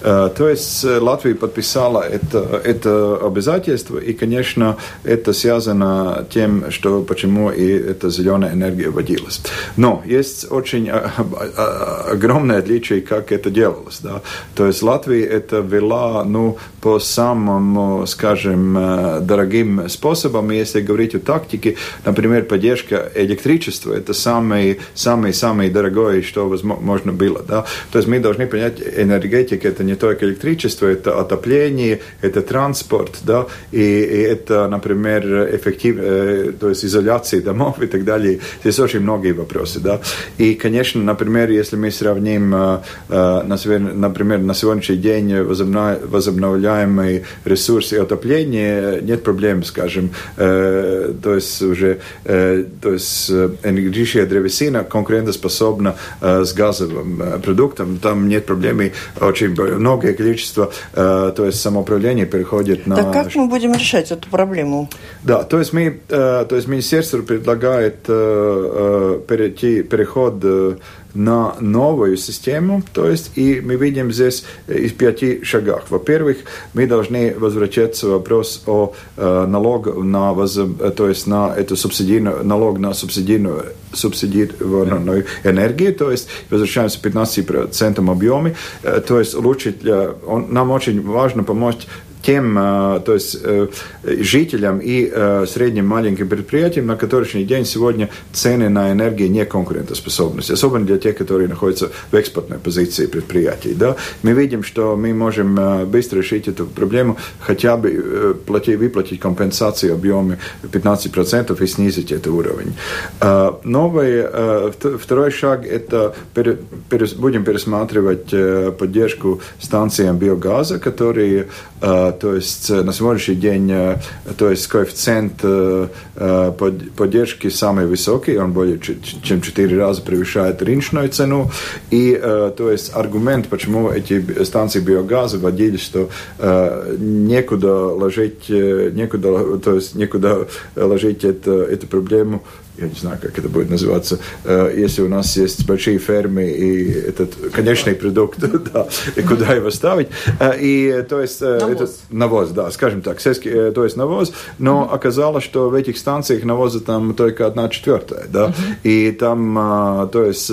[0.02, 7.50] Э, то есть Латвия подписала это, это обязательство, и, конечно, это связано тем, что почему
[7.50, 9.40] и эта зеленая энергия вводилась.
[9.76, 11.24] Но есть очень а, а,
[11.56, 14.00] а, огромное отличие, как это делалось.
[14.00, 14.22] Да?
[14.54, 20.50] То есть Латвия это вела ну, по самым, скажем, э, дорогим способам.
[20.50, 27.42] Если говорить о тактике, например, поддержка электричества, это самый, самый, самый дорогой, что возможно было.
[27.46, 27.64] Да?
[27.92, 33.46] То есть мы должны понять, энергетика это не только электричество, это отопление, это транспорт, да,
[33.72, 38.40] и, и это, например, эффектив, э, то есть изоляция домов и так далее.
[38.60, 40.00] Здесь очень многие вопросы, да.
[40.38, 49.00] И, конечно, например, если мы сравним, э, э, например, на сегодняшний день возобновляемые ресурсы отопления,
[49.00, 58.28] нет проблем, скажем, то есть уже, то есть энергетическая древесина конкурентоспособна с газовым продуктом, там
[58.28, 62.96] нет проблемы, очень многое количество Э, то есть самоуправление переходит на...
[62.96, 64.88] Так как мы будем решать эту проблему?
[65.22, 70.38] Да, то есть, мы, э, то есть министерство предлагает э, перейти, переход
[71.14, 75.84] на новую систему, то есть и мы видим здесь из пяти шагах.
[75.90, 76.38] Во-первых,
[76.74, 80.58] мы должны возвращаться вопрос о э, налог на воз,
[80.96, 88.10] то есть на эту субсидийную налог на субсидийную субсидированную энергию, то есть возвращаемся к 15%
[88.10, 91.86] объеме, э, то есть улучшить, э, он, нам очень важно помочь
[92.24, 93.68] тем, э, то есть э,
[94.02, 100.40] жителям и э, средним маленьким предприятиям, на которыхний день сегодня цены на энергию не конкурентоспособны,
[100.40, 103.74] особенно для тех, которые находятся в экспортной позиции предприятий.
[103.74, 103.96] Да?
[104.22, 110.38] Мы видим, что мы можем быстро решить эту проблему, хотя бы платить, выплатить компенсации объеме
[110.62, 112.74] 15% и снизить этот уровень.
[113.64, 114.24] Новый,
[114.98, 116.14] второй шаг– это
[117.18, 118.34] будем пересматривать
[118.78, 121.48] поддержку станциям биогаза, которые
[122.20, 123.72] то есть на сегодняшний день
[124.36, 125.42] то есть коэффициент
[126.96, 131.50] поддержки самый высокий, он более чем 4 раза превышает рыночную цену.
[131.90, 136.08] И то есть аргумент, почему эти станции биогаза вводили, что
[136.98, 140.46] некуда ложить, некуда, то есть некуда
[140.76, 142.42] ложить это, эту проблему
[142.76, 146.90] я не знаю, как это будет называться, э, если у нас есть большие фермы и
[146.90, 148.38] этот конечный продукт,
[148.72, 150.08] да, и куда его ставить.
[150.40, 151.72] Э, и то есть э, навоз.
[151.72, 156.44] этот навоз, да, скажем так, сельский, то есть навоз, но оказалось, что в этих станциях
[156.44, 160.50] навоза там только одна четвертая, да, и там, то есть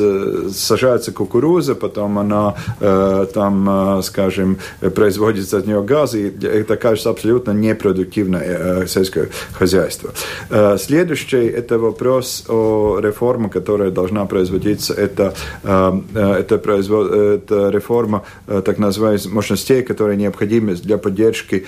[0.55, 2.55] сажается кукуруза, потом она
[3.33, 4.57] там, скажем,
[4.95, 10.11] производится от нее газ, и это кажется абсолютно непродуктивное сельское хозяйство.
[10.77, 17.69] Следующий это вопрос вопрос о реформе, которая должна производиться, это, э, э, это, производ, это
[17.69, 21.65] реформа э, так называемых мощностей, которые необходимы для поддержки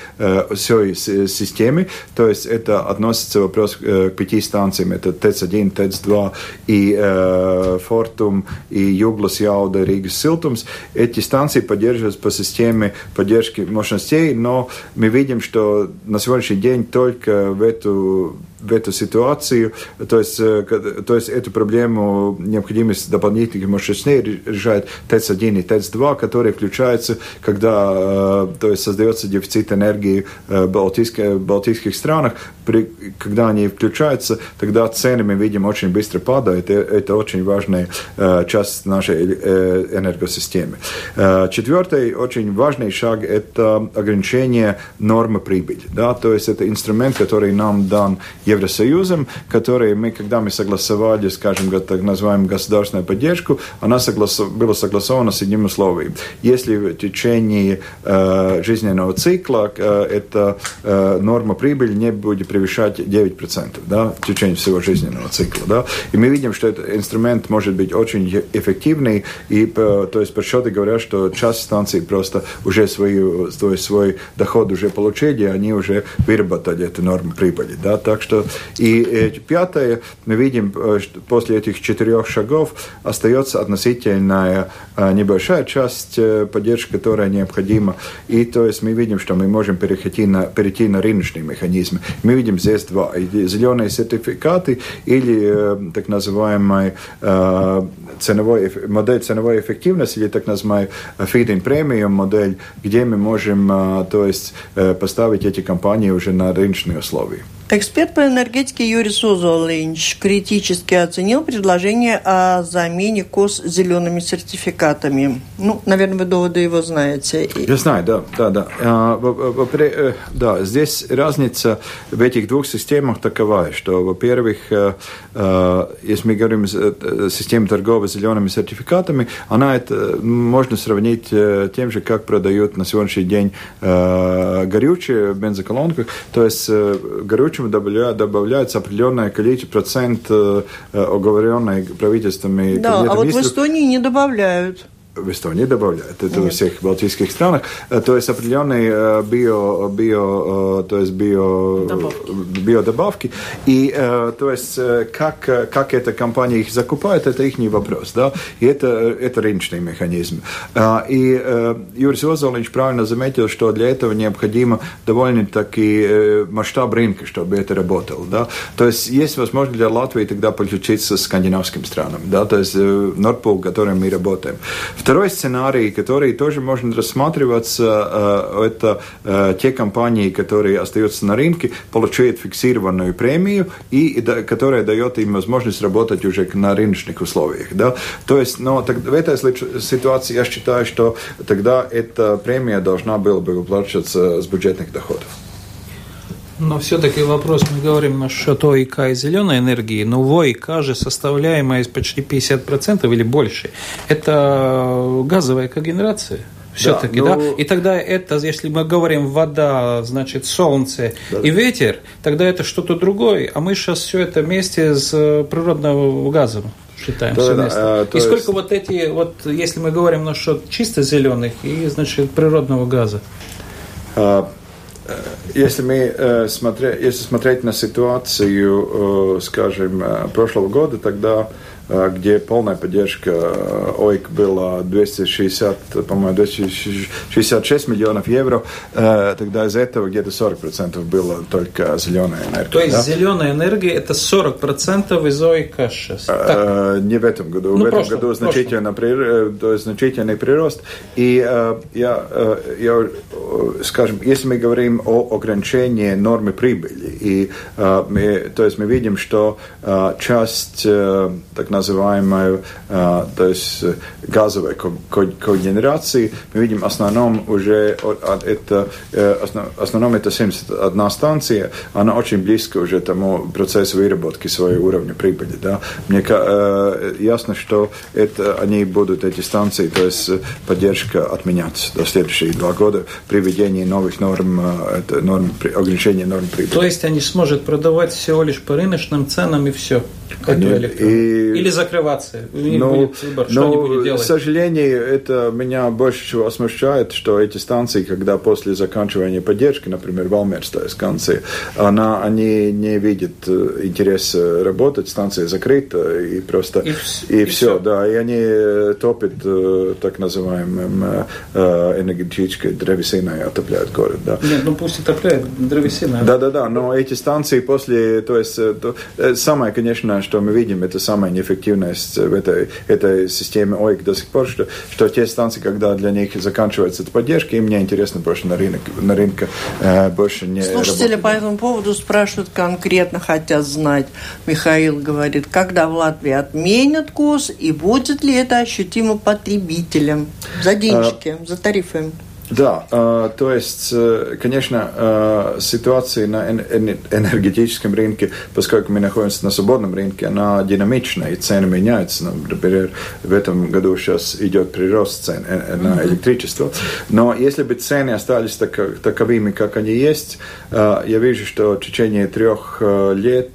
[0.52, 0.96] всей
[1.28, 1.88] системы.
[2.16, 4.92] То есть это относится вопрос к пяти станциям.
[4.92, 6.32] Это ТЭЦ-1, ТЭЦ-2
[6.68, 10.66] и Фортум, и Юглас, Яуда, Риgas, Силтумс.
[10.94, 17.52] Эти станции поддерживаются по системе поддержки мощностей, но мы видим, что на сегодняшний день только
[17.52, 19.74] в эту в эту ситуацию,
[20.08, 27.18] то есть, то есть эту проблему необходимость дополнительных мощностей решает ТЭЦ-1 и ТЭЦ-2, которые включаются,
[27.42, 32.34] когда то есть, создается дефицит энергии в Балтийских, Балтийских странах,
[32.66, 36.70] при, когда они включаются, тогда цены, мы видим, очень быстро падают.
[36.70, 37.88] Это очень важная
[38.48, 40.78] часть нашей энергосистемы.
[41.52, 45.82] Четвертый очень важный шаг– это ограничение нормы прибыли.
[45.94, 46.14] Да?
[46.14, 52.02] То есть это инструмент, который нам дан Евросоюзом, который мы, когда мы согласовали, скажем, так
[52.02, 54.52] называемую государственную поддержку, она согласов...
[54.52, 56.14] была согласована с одним условием.
[56.42, 63.80] Если в течение э, жизненного цикла э, эта э, норма прибыли не будет превышать 9%
[63.86, 65.64] да, в течение всего жизненного цикла.
[65.68, 65.86] Да?
[66.14, 70.70] И мы видим, что этот инструмент может быть очень эффективный, и э, то есть подсчеты
[70.70, 76.06] говорят, что часть станций просто уже свою, то есть свой доход уже получили, они уже
[76.28, 77.76] выработали эту норму прибыли.
[77.84, 77.98] Да?
[77.98, 78.46] Так что
[78.78, 82.74] и, и пятое, мы видим, э, что после этих четырех шагов
[83.04, 86.20] остается относительная э, небольшая часть
[86.52, 87.96] поддержки, которая необходима.
[88.28, 92.00] И то есть мы видим, что мы можем перейти на, перейти на рыночные механизмы.
[92.24, 93.12] Мы видим здесь два.
[93.18, 96.96] Зеленые сертификаты или так называемые
[98.20, 103.68] ценовой, модель ценовой эффективности или так называемый feed-in premium модель, где мы можем
[104.10, 104.54] то есть,
[105.00, 107.44] поставить эти компании уже на рыночные условия.
[107.70, 115.42] Эксперт по энергетике Юрий Сузолинч критически оценил предложение о замене КОС зелеными сертификатами.
[115.58, 117.50] Ну, наверное, вы доводы его знаете.
[117.56, 118.68] Я знаю, да, да, да.
[118.80, 121.80] А, да, здесь разница
[122.12, 124.94] в этих двух системах такова, что, во-первых, э,
[125.34, 131.92] э, если мы говорим о системе торговли зелеными сертификатами, она это можно сравнить э, тем
[131.92, 136.08] же, как продают на сегодняшний день горючее в бензоколонках.
[136.32, 142.78] То есть горючее почему добавляется определенное количество, процент э, оговоренной правительствами.
[142.78, 146.38] Да, а вот в Эстонии не добавляют в Эстонии добавляют, это Нет.
[146.38, 147.62] во всех балтийских странах,
[148.04, 152.32] то есть определенные био, био, то есть био, добавки.
[152.60, 153.32] биодобавки,
[153.68, 153.94] и
[154.40, 154.80] то есть
[155.12, 159.80] как, как эта компания их закупает, это их не вопрос, да, и это, это рыночный
[159.80, 160.42] механизм.
[161.08, 161.42] И
[161.96, 168.48] Юрий Озолович правильно заметил, что для этого необходимо довольно-таки масштаб рынка, чтобы это работало, да,
[168.76, 173.60] то есть есть возможность для Латвии тогда подключиться с скандинавским странам, да, то есть Нордпул,
[173.60, 174.56] которым мы работаем.
[175.04, 181.72] Второй сценарий, который тоже может рассматриваться, э, это э, те компании, которые остаются на рынке,
[181.92, 187.68] получают фиксированную премию, и которая дает им возможность работать уже на рыночных условиях.
[187.72, 187.96] Да?
[188.26, 189.38] То есть, но так, в этой
[189.82, 195.28] ситуации я считаю, что тогда эта премия должна была бы выплачиваться с бюджетных доходов.
[196.60, 201.84] Но все-таки вопрос, мы говорим насчет ОИК и зеленой энергии, но в ОИК же составляемая
[201.86, 203.72] почти 50% или больше.
[204.08, 206.42] Это газовая когенерация.
[206.76, 207.42] Все-таки, да, ну...
[207.42, 207.62] да?
[207.62, 211.40] И тогда это, если мы говорим вода, значит, солнце да.
[211.40, 213.52] и ветер, тогда это что-то другое.
[213.54, 215.12] А мы сейчас все это вместе с
[215.50, 217.82] природным газом считаем да, совместно.
[217.82, 218.48] Да, а, и сколько есть...
[218.48, 223.22] вот эти, вот если мы говорим насчет чисто зеленых и, значит, природного газа?
[224.16, 224.63] А, Э,
[225.54, 232.40] если мы э, смотря, если смотреть на ситуацию, э, скажем, прошлого года, тогда Э, где
[232.40, 240.30] полная поддержка э, ОИК была 260, по-моему, 266 миллионов евро, э, тогда из этого где-то
[240.30, 242.72] 40% было только зеленая энергия.
[242.72, 243.02] То есть да?
[243.02, 246.26] зеленая энергия это 40% из ОИК сейчас?
[246.26, 247.02] Так.
[247.02, 247.78] Не в этом году.
[247.78, 248.96] Ну, в этом году значительно,
[249.74, 250.82] есть значительный прирост.
[251.16, 251.36] И
[251.94, 252.26] я,
[252.80, 253.08] я,
[253.84, 259.58] скажем, если мы говорим о ограничении нормы прибыли, и мы, то есть мы видим, что
[260.20, 263.84] часть так называемую, э, то есть
[264.28, 267.98] газовой когенерации, мы видим в основном уже
[268.46, 269.46] это, э,
[269.78, 275.54] основном это 71 станция, она очень близко уже тому процессу выработки своего уровня прибыли.
[275.62, 275.80] Да.
[276.08, 276.24] Мне
[277.20, 280.30] ясно, что это, они будут, эти станции, то есть
[280.68, 284.62] поддержка отменяться до следующих два года при введении новых норм,
[284.98, 286.74] это норм ограничения норм прибыли.
[286.74, 290.04] То есть они смогут продавать всего лишь по рыночным ценам и все?
[290.46, 292.38] Они, и Или закрываться.
[292.54, 294.22] У них ну, будет выбор, что ну, они будут делать.
[294.22, 300.28] К сожалению, это меня больше всего смущает, что эти станции, когда после заканчивания поддержки, например,
[300.28, 301.42] Валмерская станция,
[301.76, 306.80] она, они не видят э, интерес работать, станция закрыта, и просто...
[306.80, 306.90] И,
[307.30, 309.34] и, и все, все, да, и они топят
[310.00, 314.40] так называемым энергетической древесиной, отопляют город, да.
[314.44, 316.24] Нет, ну пусть отопляют древесиной.
[316.24, 318.96] Да-да-да, но эти станции после, то есть, то,
[319.36, 324.28] самое, конечно, что мы видим, это самая неэффективность в этой, этой системе ОИК до сих
[324.28, 328.48] пор, что, что те станции, когда для них заканчивается эта поддержка, им не интересно больше
[328.48, 329.48] на рынок, на рынке
[329.80, 331.22] э, больше не Слушатели работать.
[331.22, 334.08] по этому поводу спрашивают конкретно, хотят знать.
[334.46, 340.28] Михаил говорит, когда в Латвии отменят КОС и будет ли это ощутимо потребителям
[340.64, 342.12] за денежки, а, за тарифы?
[342.50, 349.52] Да, э, то есть, э, конечно, э, ситуация на энергетическом рынке, поскольку мы находимся на
[349.52, 352.26] свободном рынке, она динамична, и цены меняются.
[352.26, 352.92] Например,
[353.24, 355.46] в этом году сейчас идет прирост цен
[355.82, 356.72] на электричество.
[357.10, 360.38] Но если бы цены остались таковыми, как они есть,
[360.72, 362.82] я вижу, что в течение трех
[363.16, 363.52] лет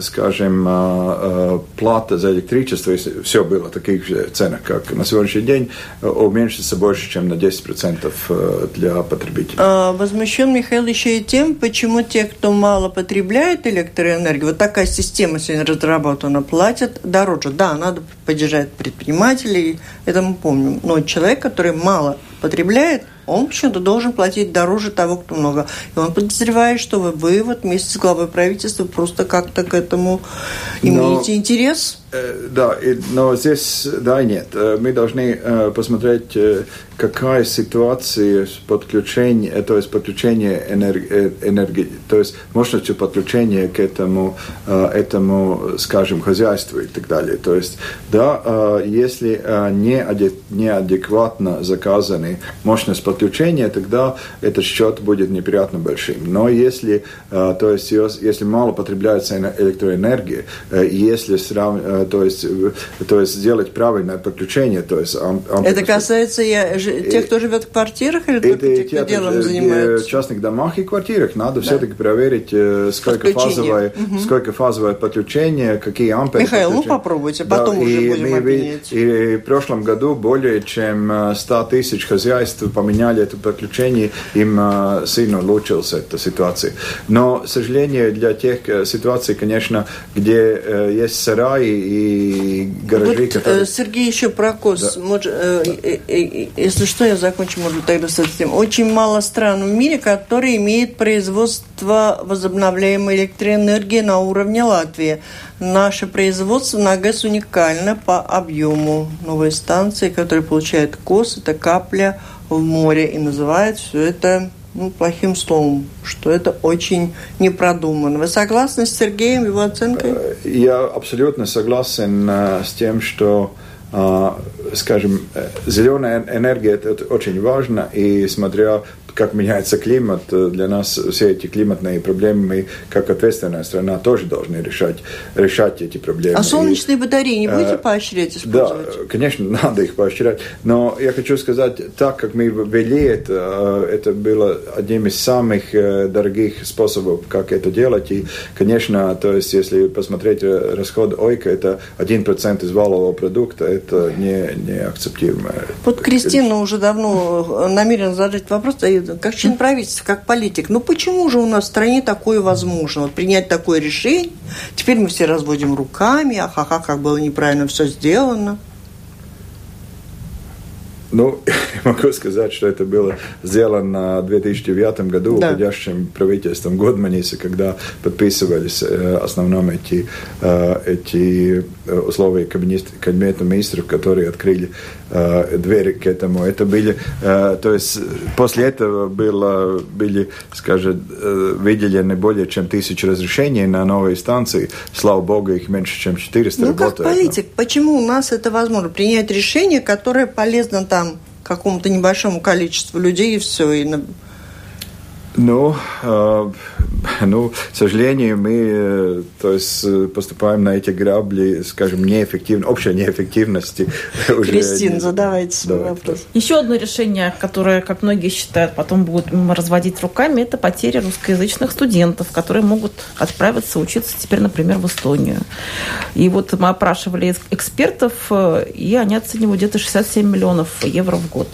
[0.00, 5.04] скажем, э, э, плата за электричество, если все было в таких же ценах, как на
[5.04, 5.70] сегодняшний день,
[6.02, 9.56] уменьшится больше, чем на 10% для потребителей.
[9.58, 15.40] А, возмущен Михаил еще и тем, почему те, кто мало потребляет электроэнергию, вот такая система
[15.40, 17.50] сегодня разработана, платят дороже.
[17.50, 20.80] Да, надо поддержать предпринимателей, это мы помним.
[20.84, 25.66] Но человек, который мало потребляет, он почему-то должен платить дороже того, кто много.
[25.94, 30.20] И он подозревает, что вы, вы вот вместе с главой правительства просто как-то к этому
[30.82, 31.38] имеете Но...
[31.38, 31.98] интерес.
[32.14, 32.76] Э, да,
[33.12, 34.48] но здесь, да и нет.
[34.54, 36.38] Э, мы должны э, посмотреть,
[36.96, 44.36] какая ситуация с подключением, то есть подключение энергии, энергии то есть мощностью подключения к этому,
[44.68, 47.36] этому, скажем, хозяйству и так далее.
[47.36, 47.78] То есть,
[48.12, 49.42] да, если
[50.50, 56.32] неадекватно заказаны мощность подключения, тогда этот счет будет неприятно большим.
[56.32, 62.46] Но если, то есть, если мало потребляется электроэнергия, если сравнивать то есть,
[63.06, 64.82] то есть сделать правильное подключение.
[64.82, 65.16] То есть,
[65.64, 70.04] это касается я, тех, кто живет в квартирах или только тех, кто делом занимается?
[70.04, 71.66] В частных домах и квартирах надо да.
[71.66, 74.18] все-таки проверить, э, сколько фазовое, угу.
[74.18, 76.44] сколько фазовое подключение, какие амперы.
[76.44, 78.92] Михаил, ну попробуйте, потом да, уже и, будем объединять.
[78.92, 85.04] И в прошлом году более чем 100 э, тысяч хозяйств поменяли это подключение, им э,
[85.06, 86.72] сильно улучшилась эта ситуация.
[87.08, 93.66] Но, к сожалению, для тех ситуаций, конечно, где есть сараи и гаражи, вот, которые...
[93.66, 94.94] Сергей, еще про КОС.
[94.94, 95.00] Да.
[95.00, 98.54] Может, э, э, э, если что, я закончу, может быть, тогда с этим.
[98.54, 105.22] Очень мало стран в мире, которые имеют производство возобновляемой электроэнергии на уровне Латвии.
[105.60, 109.10] Наше производство на ГЭС уникально по объему.
[109.24, 113.06] Новые станции, которые получают КОС, это капля в море.
[113.06, 118.18] И называют все это ну, плохим словом, что это очень непродуманно.
[118.18, 120.12] Вы согласны с Сергеем, его оценкой?
[120.14, 123.54] Э, я абсолютно согласен э, с тем, что
[124.74, 125.20] скажем,
[125.66, 128.82] зеленая энергия это очень важно, и смотря
[129.14, 134.26] как меняется климат, э, для нас все эти климатные проблемы мы, как ответственная страна, тоже
[134.26, 134.96] должны решать,
[135.34, 136.36] решать эти проблемы.
[136.36, 138.86] А солнечные и, батареи не будете э, поощрять использовать?
[138.86, 140.40] Да, конечно, надо их поощрять.
[140.64, 145.72] Но я хочу сказать, так как мы ввели это, э, это было одним из самых
[145.72, 148.10] дорогих способов, как это делать.
[148.10, 148.26] И,
[148.56, 154.78] конечно, то есть, если посмотреть расход ОЙКа, это 1% из валового продукта, это не, не
[154.78, 155.52] акцептируемо.
[155.84, 158.76] Вот Кристина уже давно намерена задать вопрос,
[159.20, 163.02] как член правительства, как политик, ну почему же у нас в стране такое возможно?
[163.02, 164.30] Вот принять такое решение,
[164.76, 168.58] теперь мы все разводим руками, ахаха, как было неправильно все сделано.
[171.14, 171.38] Ну,
[171.84, 175.48] могу сказать, что это было сделано в 2009 году да.
[175.48, 180.08] уходящим правительством Годманиса, когда подписывались э, основном эти,
[180.40, 184.70] э, эти э, условия кабинета министров, которые открыли
[185.14, 186.44] двери к этому.
[186.44, 187.98] Это были, то есть
[188.36, 191.04] после этого было, были, скажем,
[191.58, 194.70] выделены более чем тысячи разрешений на новые станции.
[194.92, 196.96] Слава богу, их меньше, чем 400 ну, работает.
[196.96, 197.52] как политик, но...
[197.56, 198.88] почему у нас это возможно?
[198.88, 203.70] Принять решение, которое полезно там какому-то небольшому количеству людей и все.
[203.72, 203.94] И...
[205.36, 206.50] Ну, э,
[207.20, 213.88] ну, к сожалению, мы то есть, поступаем на эти грабли, скажем, неэффективно, общей неэффективности.
[214.26, 216.26] Кристина, задавайте свой вопрос.
[216.34, 222.28] Еще одно решение, которое, как многие считают, потом будут разводить руками, это потеря русскоязычных студентов,
[222.32, 225.40] которые могут отправиться учиться теперь, например, в Эстонию.
[226.14, 231.48] И вот мы опрашивали экспертов, и они оценивают где-то 67 миллионов евро в год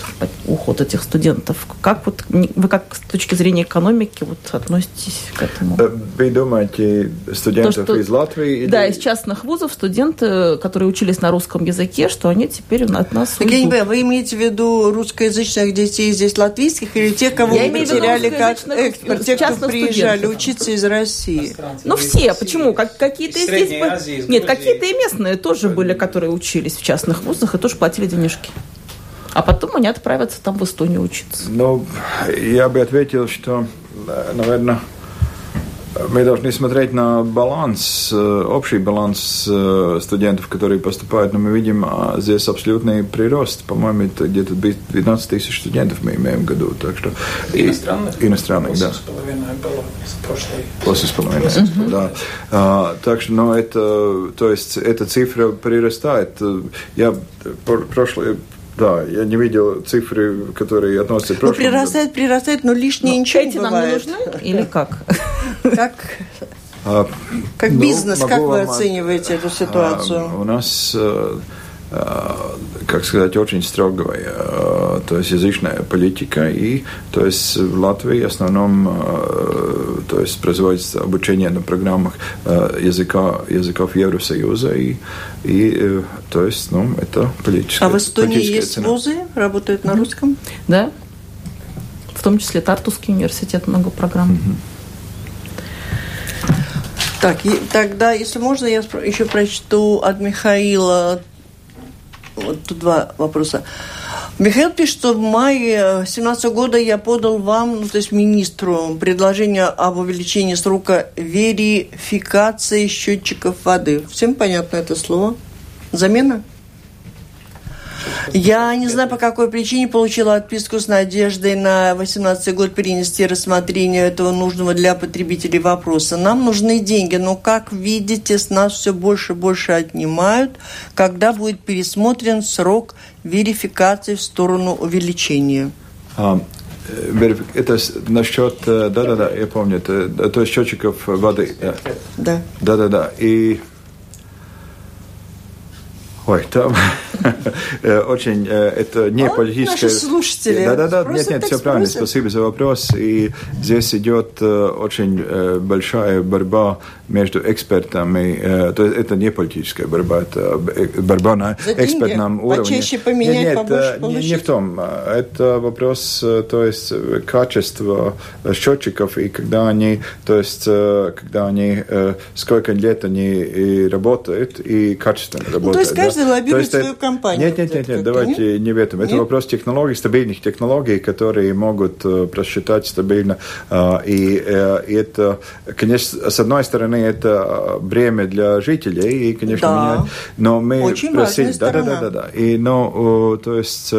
[0.47, 1.67] уход этих студентов.
[1.81, 5.77] Как вот вы как с точки зрения экономики вот относитесь к этому?
[5.79, 8.67] Э, вы думаете, студентов То, что, из Латвии?
[8.67, 8.93] Да, или...
[8.93, 13.49] из частных вузов студенты, которые учились на русском языке, что они теперь от нас так
[13.51, 17.71] Я не понимаю, вы имеете в виду русскоязычных детей здесь латвийских или тех, кого я
[17.71, 20.37] вы потеряли как экспорт, тех, кто приезжали студентов.
[20.37, 21.57] учиться из России?
[21.85, 22.75] Ну все, почему?
[22.75, 23.83] Как, какие-то здесь...
[23.83, 28.07] Азии, Нет, какие-то и местные тоже были, которые учились в частных вузах и тоже платили
[28.07, 28.51] денежки.
[29.33, 31.45] А потом они отправятся там в Эстонию учиться.
[31.49, 31.87] Ну,
[32.37, 33.67] я бы ответил, что,
[34.35, 34.81] наверное,
[36.09, 41.85] мы должны смотреть на баланс, э, общий баланс э, студентов, которые поступают, но мы видим
[41.85, 43.65] а здесь абсолютный прирост.
[43.65, 46.73] По-моему, это где-то 12 тысяч студентов мы имеем в году.
[46.81, 47.11] Так что
[47.53, 48.23] иностранных?
[48.23, 48.93] Иностранных, да.
[48.93, 50.65] с половиной было с прошлой.
[50.85, 52.13] После с половиной, да.
[52.53, 56.39] А, так что, но это, то есть, эта цифра прирастает.
[56.97, 57.15] Я
[57.95, 58.37] прошлый
[58.81, 61.69] да, я не видел цифры, которые относятся к ну, прошлому.
[61.69, 64.07] Ну, прирастает, прирастает, но лишнее но ничего эти не бывает.
[64.07, 64.41] нам не нужны?
[64.43, 64.99] Или как?
[65.75, 65.95] Как?
[66.85, 67.07] А,
[67.59, 70.31] как ну, бизнес, как вы оцениваете эту ситуацию?
[70.33, 71.39] А, у нас э,
[71.93, 72.57] Э,
[72.87, 78.27] как сказать, очень строгая, э, то есть язычная политика, и то есть в Латвии в
[78.27, 82.15] основном то есть производится обучение на программах
[82.45, 84.97] языка, языков Евросоюза, и,
[85.45, 88.89] и то есть, ну, это политическая А в Эстонии есть цена.
[88.89, 90.37] вузы, работают на русском?
[90.69, 90.91] Да,
[92.15, 94.33] в том числе Тартусский университет, много программ.
[94.33, 94.57] Угу.
[97.21, 101.23] Так, и тогда, если можно, я еще прочту от Михаила
[102.37, 103.63] вот тут два вопроса.
[104.39, 109.65] Михаил пишет, что в мае 2017 года я подал вам, ну, то есть министру, предложение
[109.65, 114.03] об увеличении срока верификации счетчиков воды.
[114.11, 115.37] Всем понятно это слово?
[115.93, 116.43] Замена?
[118.33, 124.07] Я не знаю, по какой причине получила отписку с надеждой на 18 год перенести рассмотрение
[124.07, 126.17] этого нужного для потребителей вопроса.
[126.17, 130.53] Нам нужны деньги, но, как видите, с нас все больше и больше отнимают,
[130.95, 132.95] когда будет пересмотрен срок
[133.25, 135.71] верификации в сторону увеличения.
[136.17, 136.41] А,
[136.89, 137.79] э, это
[138.09, 141.55] насчет, э, да-да-да, я помню, это, то есть счетчиков воды.
[142.17, 142.43] Да.
[142.61, 143.11] Да-да-да.
[143.19, 143.61] И
[146.31, 146.73] Ой, там
[147.10, 147.10] э,
[148.09, 149.87] очень э, это не политическое...
[149.87, 152.91] Наши слушатели Да-да-да, нет, нет, все правильно, спасибо за вопрос.
[152.97, 153.31] И
[153.63, 155.23] здесь идет э, очень
[155.61, 158.73] большая борьба между экспертами.
[158.73, 162.65] То есть это не политическая борьба, это борьба на экспертном уровне.
[162.65, 164.81] Почаще поменять, нет, побольше не, не в том.
[164.81, 166.93] Это вопрос, то есть
[167.27, 168.17] качества
[168.53, 171.83] счетчиков и когда они, то есть когда они,
[172.35, 175.67] сколько лет они работают и качественно работают.
[175.67, 177.49] Ну, то есть каждый лоббирует есть, свою компанию.
[177.49, 178.61] Нет, нет, нет, нет давайте нет?
[178.61, 179.01] не в этом.
[179.01, 179.21] Это нет?
[179.21, 183.39] вопрос технологий, стабильных технологий, которые могут э, просчитать стабильно.
[183.71, 185.41] Э, и, э, и это,
[185.77, 189.75] конечно, с одной стороны, это бремя для жителей, и, конечно, да.
[189.75, 192.29] меня, но мы Очень просили, да, да, да, да, да.
[192.35, 193.93] И, но, то есть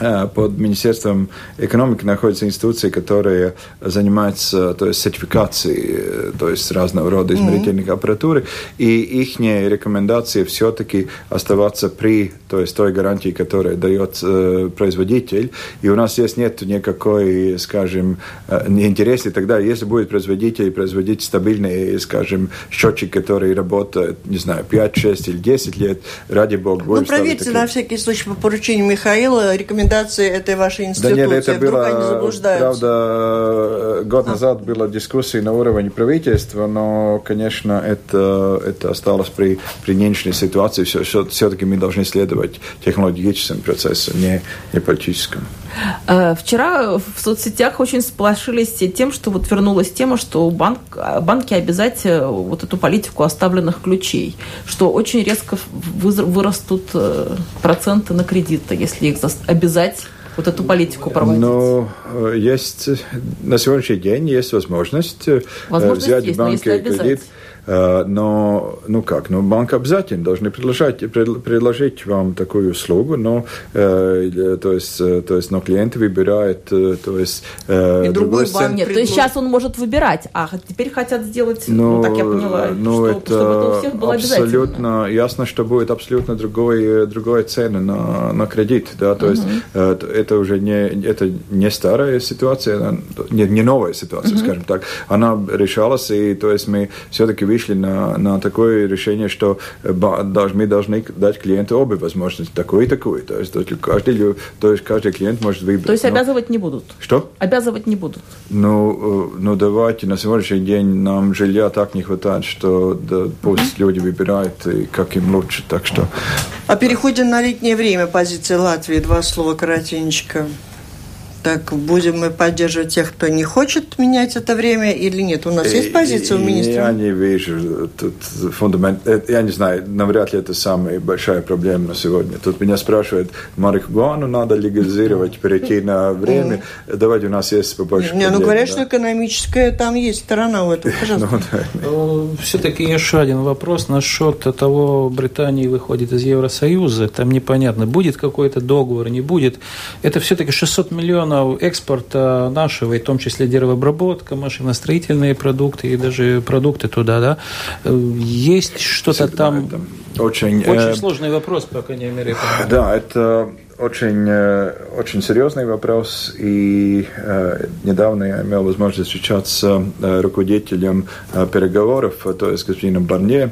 [0.00, 1.28] под Министерством
[1.58, 7.92] экономики находятся институции, которые занимаются то есть, сертификацией э, то есть, разного рода измерительных mm-hmm.
[7.92, 8.44] аппаратуры,
[8.78, 15.50] и их рекомендации все-таки оставаться при то есть, той гарантии, которую дает э, производитель.
[15.82, 21.98] И у нас здесь нет никакой, скажем, э, интереса тогда, если будет производитель производить стабильные,
[21.98, 26.84] скажем, счетчик, который работает, не знаю, 5, 6 или 10 лет, ради бога.
[26.86, 31.14] Ну, проверьте на всякий случай по поручению Михаила рекомендации рекомендации этой вашей институции?
[31.14, 32.80] Да нет, это Вдруг было, они заблуждаются?
[32.80, 34.30] Правда, год а.
[34.30, 40.84] назад была дискуссия на уровне правительства, но, конечно, это, это осталось при, при нынешней ситуации.
[40.84, 45.40] Все, все, все-таки мы должны следовать технологическим процессам, не, не политическим.
[46.06, 50.80] Э, вчера в соцсетях очень сплошились тем, что вот вернулась тема, что банк,
[51.22, 58.24] банки обязать э, вот эту политику оставленных ключей, что очень резко вырастут э, проценты на
[58.24, 60.02] кредиты, если их обязать
[60.36, 61.40] вот эту политику проводить?
[61.40, 61.88] Ну,
[62.34, 62.88] есть
[63.42, 65.28] на сегодняшний день есть возможность,
[65.68, 67.20] возможность взять есть, банке кредит.
[67.66, 74.98] Но, ну как, ну банк обязательно должны предложить, предложить вам такую услугу, но, то есть,
[74.98, 77.44] то есть, но клиенты выбирают, то есть...
[77.68, 78.92] И другой банк нет.
[78.92, 82.68] То есть сейчас он может выбирать, а теперь хотят сделать, ну, ну так я поняла,
[82.76, 87.42] ну, что, это чтобы это у всех было абсолютно ясно, что будет абсолютно другой, другой
[87.44, 89.32] цены на, на кредит, да, то угу.
[89.32, 89.44] есть
[89.74, 92.98] это уже не, это не старая ситуация,
[93.30, 94.40] не, не новая ситуация, угу.
[94.40, 99.58] скажем так, она решалась, и то есть мы все-таки вышли на, на такое решение, что
[99.82, 105.12] мы должны дать клиенту обе возможности, такую и такую, то есть каждый, то есть каждый
[105.12, 105.86] клиент может выбрать.
[105.86, 106.10] То есть но...
[106.10, 106.84] обязывать не будут?
[107.00, 107.30] Что?
[107.38, 108.22] Обязывать не будут?
[108.50, 113.98] Ну, ну давайте, на сегодняшний день нам жилья так не хватает, что да, пусть люди
[113.98, 116.06] выбирают, и как им лучше, так что...
[116.68, 120.46] О переходе на летнее время позиции Латвии, два слова коротенько.
[121.42, 125.46] Так будем мы поддерживать тех, кто не хочет менять это время или нет?
[125.46, 126.74] У нас есть э, позиция у министра?
[126.74, 129.06] Я не вижу тут фундамент.
[129.06, 132.36] Э, я не знаю, навряд ли это самая большая проблема на сегодня.
[132.38, 136.62] Тут меня спрашивают, марихуану надо легализировать, перейти на время.
[136.86, 138.72] Давайте у нас есть побольше Не, ну говорят, да.
[138.72, 140.92] что экономическая там есть сторона у этого.
[141.00, 141.66] Пожалуйста.
[141.82, 147.08] Ну, э, Все-таки еще один вопрос насчет того, Британии выходит из Евросоюза.
[147.08, 149.58] Там непонятно, будет какой-то договор, не будет.
[150.02, 155.96] Это все-таки 600 миллионов миллионов экспорта нашего, и в том числе деревообработка, машиностроительные продукты и
[155.96, 157.90] даже продукты туда, да.
[157.90, 159.68] Есть что-то там...
[160.18, 160.94] Очень, очень э...
[160.94, 162.34] сложный вопрос, по крайней мере.
[162.68, 169.84] Да, это очень, э, очень серьезный вопрос, и э, недавно я имел возможность встречаться с
[170.02, 173.50] э, руководителем э, переговоров, то есть господином Барне,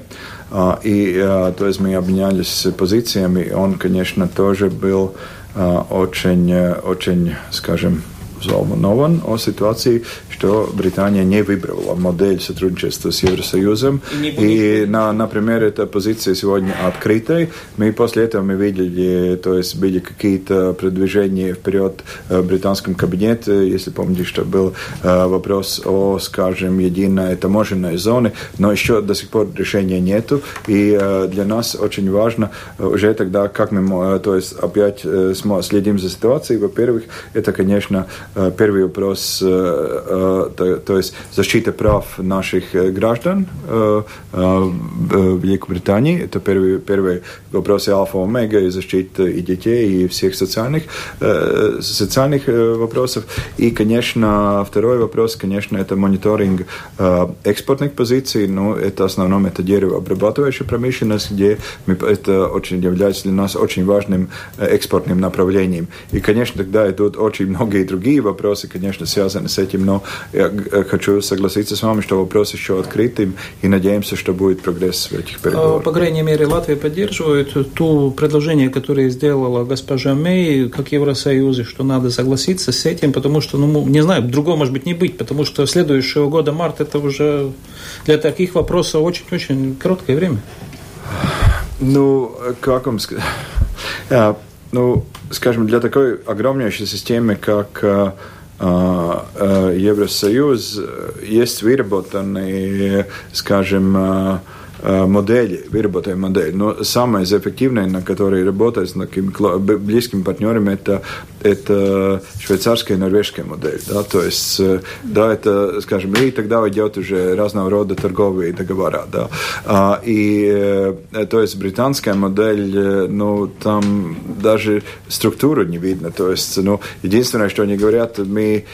[0.51, 5.15] э, и э, то есть мы обменялись позициями, и он, конечно, тоже был
[5.58, 8.04] очень, очень, скажем,
[8.41, 14.01] взволнован о ситуации, что Британия не выбрала модель сотрудничества с Евросоюзом.
[14.23, 17.49] И, и на, например, эта позиция сегодня открытая.
[17.77, 23.91] Мы после этого мы видели, то есть были какие-то продвижения вперед в британском кабинете, если
[23.91, 30.01] помните, что был вопрос о, скажем, единой таможенной зоне, но еще до сих пор решения
[30.01, 30.43] нету.
[30.67, 30.99] И
[31.31, 36.59] для нас очень важно уже тогда, как мы, то есть опять следим за ситуацией.
[36.59, 43.47] Во-первых, это, конечно, Э, первый вопрос, э, э, то, то есть защита прав наших граждан
[43.67, 46.23] в Великобритании.
[46.23, 47.23] Это первый, первый
[47.53, 50.85] вопрос и альфа-омега, и защита и детей, и всех социальных,
[51.81, 53.25] социальных вопросов.
[53.57, 56.67] И, конечно, второй вопрос, конечно, это мониторинг
[57.45, 58.49] экспортных позиций.
[58.49, 63.85] Ну, это в основном это деревообрабатывающая промышленность, где мы, это очень является для нас очень
[63.85, 65.89] важным экспортным направлением.
[66.13, 70.03] И, конечно, тогда идут очень многие другие вопросы, конечно, связаны с этим, но
[70.33, 70.51] я
[70.89, 75.39] хочу согласиться с вами, что вопрос еще открытым, и надеемся, что будет прогресс в этих
[75.39, 75.85] а, переговорах.
[75.85, 82.11] По крайней мере, Латвия поддерживает то предложение, которое сделала госпожа Мэй, как Евросоюз, что надо
[82.11, 85.67] согласиться с этим, потому что, ну, не знаю, другого может быть не быть, потому что
[85.67, 87.53] следующего года март это уже
[88.05, 90.39] для таких вопросов очень-очень короткое время.
[91.81, 93.25] Ну, как вам сказать?
[94.73, 98.13] Ну, скажем, для такой огромнейшей системы, как э,
[98.61, 100.81] э, Евросоюз,
[101.23, 104.41] есть выработанные, скажем,
[104.83, 106.55] модели, выработаем модель.
[106.55, 109.31] Но самая эффективная, на которой работать с такими
[109.77, 111.03] близкими партнерами, это,
[111.43, 113.81] это швейцарская и норвежская модель.
[113.89, 114.03] Да?
[114.03, 114.61] То есть,
[115.03, 119.07] да, это, скажем, и тогда идет уже разного рода торговые договора.
[119.11, 119.29] Да?
[119.65, 120.95] А, и,
[121.29, 126.11] то есть, британская модель, ну, там даже структуру не видно.
[126.11, 128.65] То есть, ну, единственное, что они говорят, мы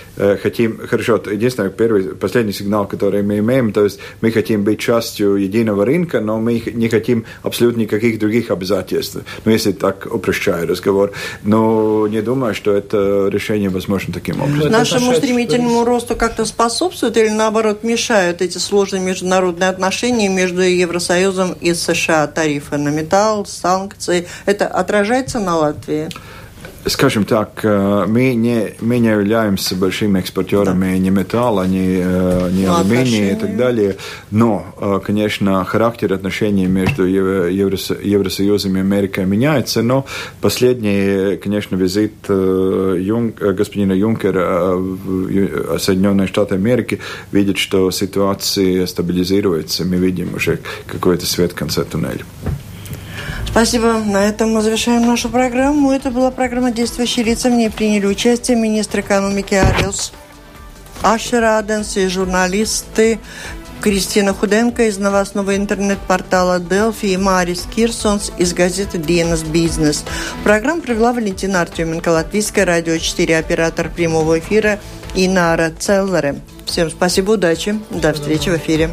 [0.43, 5.37] хотим, хорошо, единственное, первый, последний сигнал, который мы имеем, то есть, мы хотим быть частью
[5.37, 9.19] единого рынка, рынка, но мы не хотим абсолютно никаких других обязательств.
[9.45, 11.13] Ну, если так упрощаю разговор.
[11.43, 14.73] Но не думаю, что это решение возможно таким образом.
[14.73, 21.75] Нашему стремительному росту как-то способствует или, наоборот, мешают эти сложные международные отношения между Евросоюзом и
[21.75, 22.27] США?
[22.27, 24.27] Тарифы на металл, санкции.
[24.47, 26.09] Это отражается на Латвии?
[26.87, 30.99] Скажем так, э, мы не, являемся большими экспортерами да.
[30.99, 33.97] ни металла, ни, э, ни ну, алюминия и так далее.
[34.31, 39.83] Но, э, конечно, характер отношений между Евросоюзом и Америкой меняется.
[39.83, 40.05] Но
[40.43, 47.01] последний, конечно, визит Юнг, господина Юнкера в Соединенные Штаты Америки
[47.33, 49.85] видит, что ситуация стабилизируется.
[49.87, 52.25] Мы видим уже какой-то свет в конце туннеля.
[53.55, 54.01] Спасибо.
[54.05, 55.93] На этом мы завершаем нашу программу.
[55.93, 57.51] Это была программа «Действующие лица».
[57.51, 60.13] В ней приняли участие министр экономики Арилс
[61.03, 63.21] Ашер Аденс и журналисты
[63.81, 70.05] Кристина Худенко из новостного интернет-портала Delphi и Марис Кирсонс из газеты «Диенас Бизнес».
[70.43, 74.81] Программу провела Валентина Артеменко, Латвийское радио 4, оператор прямого эфира
[75.15, 76.41] Инара Целлере.
[76.67, 78.91] Всем спасибо, удачи, до встречи в эфире.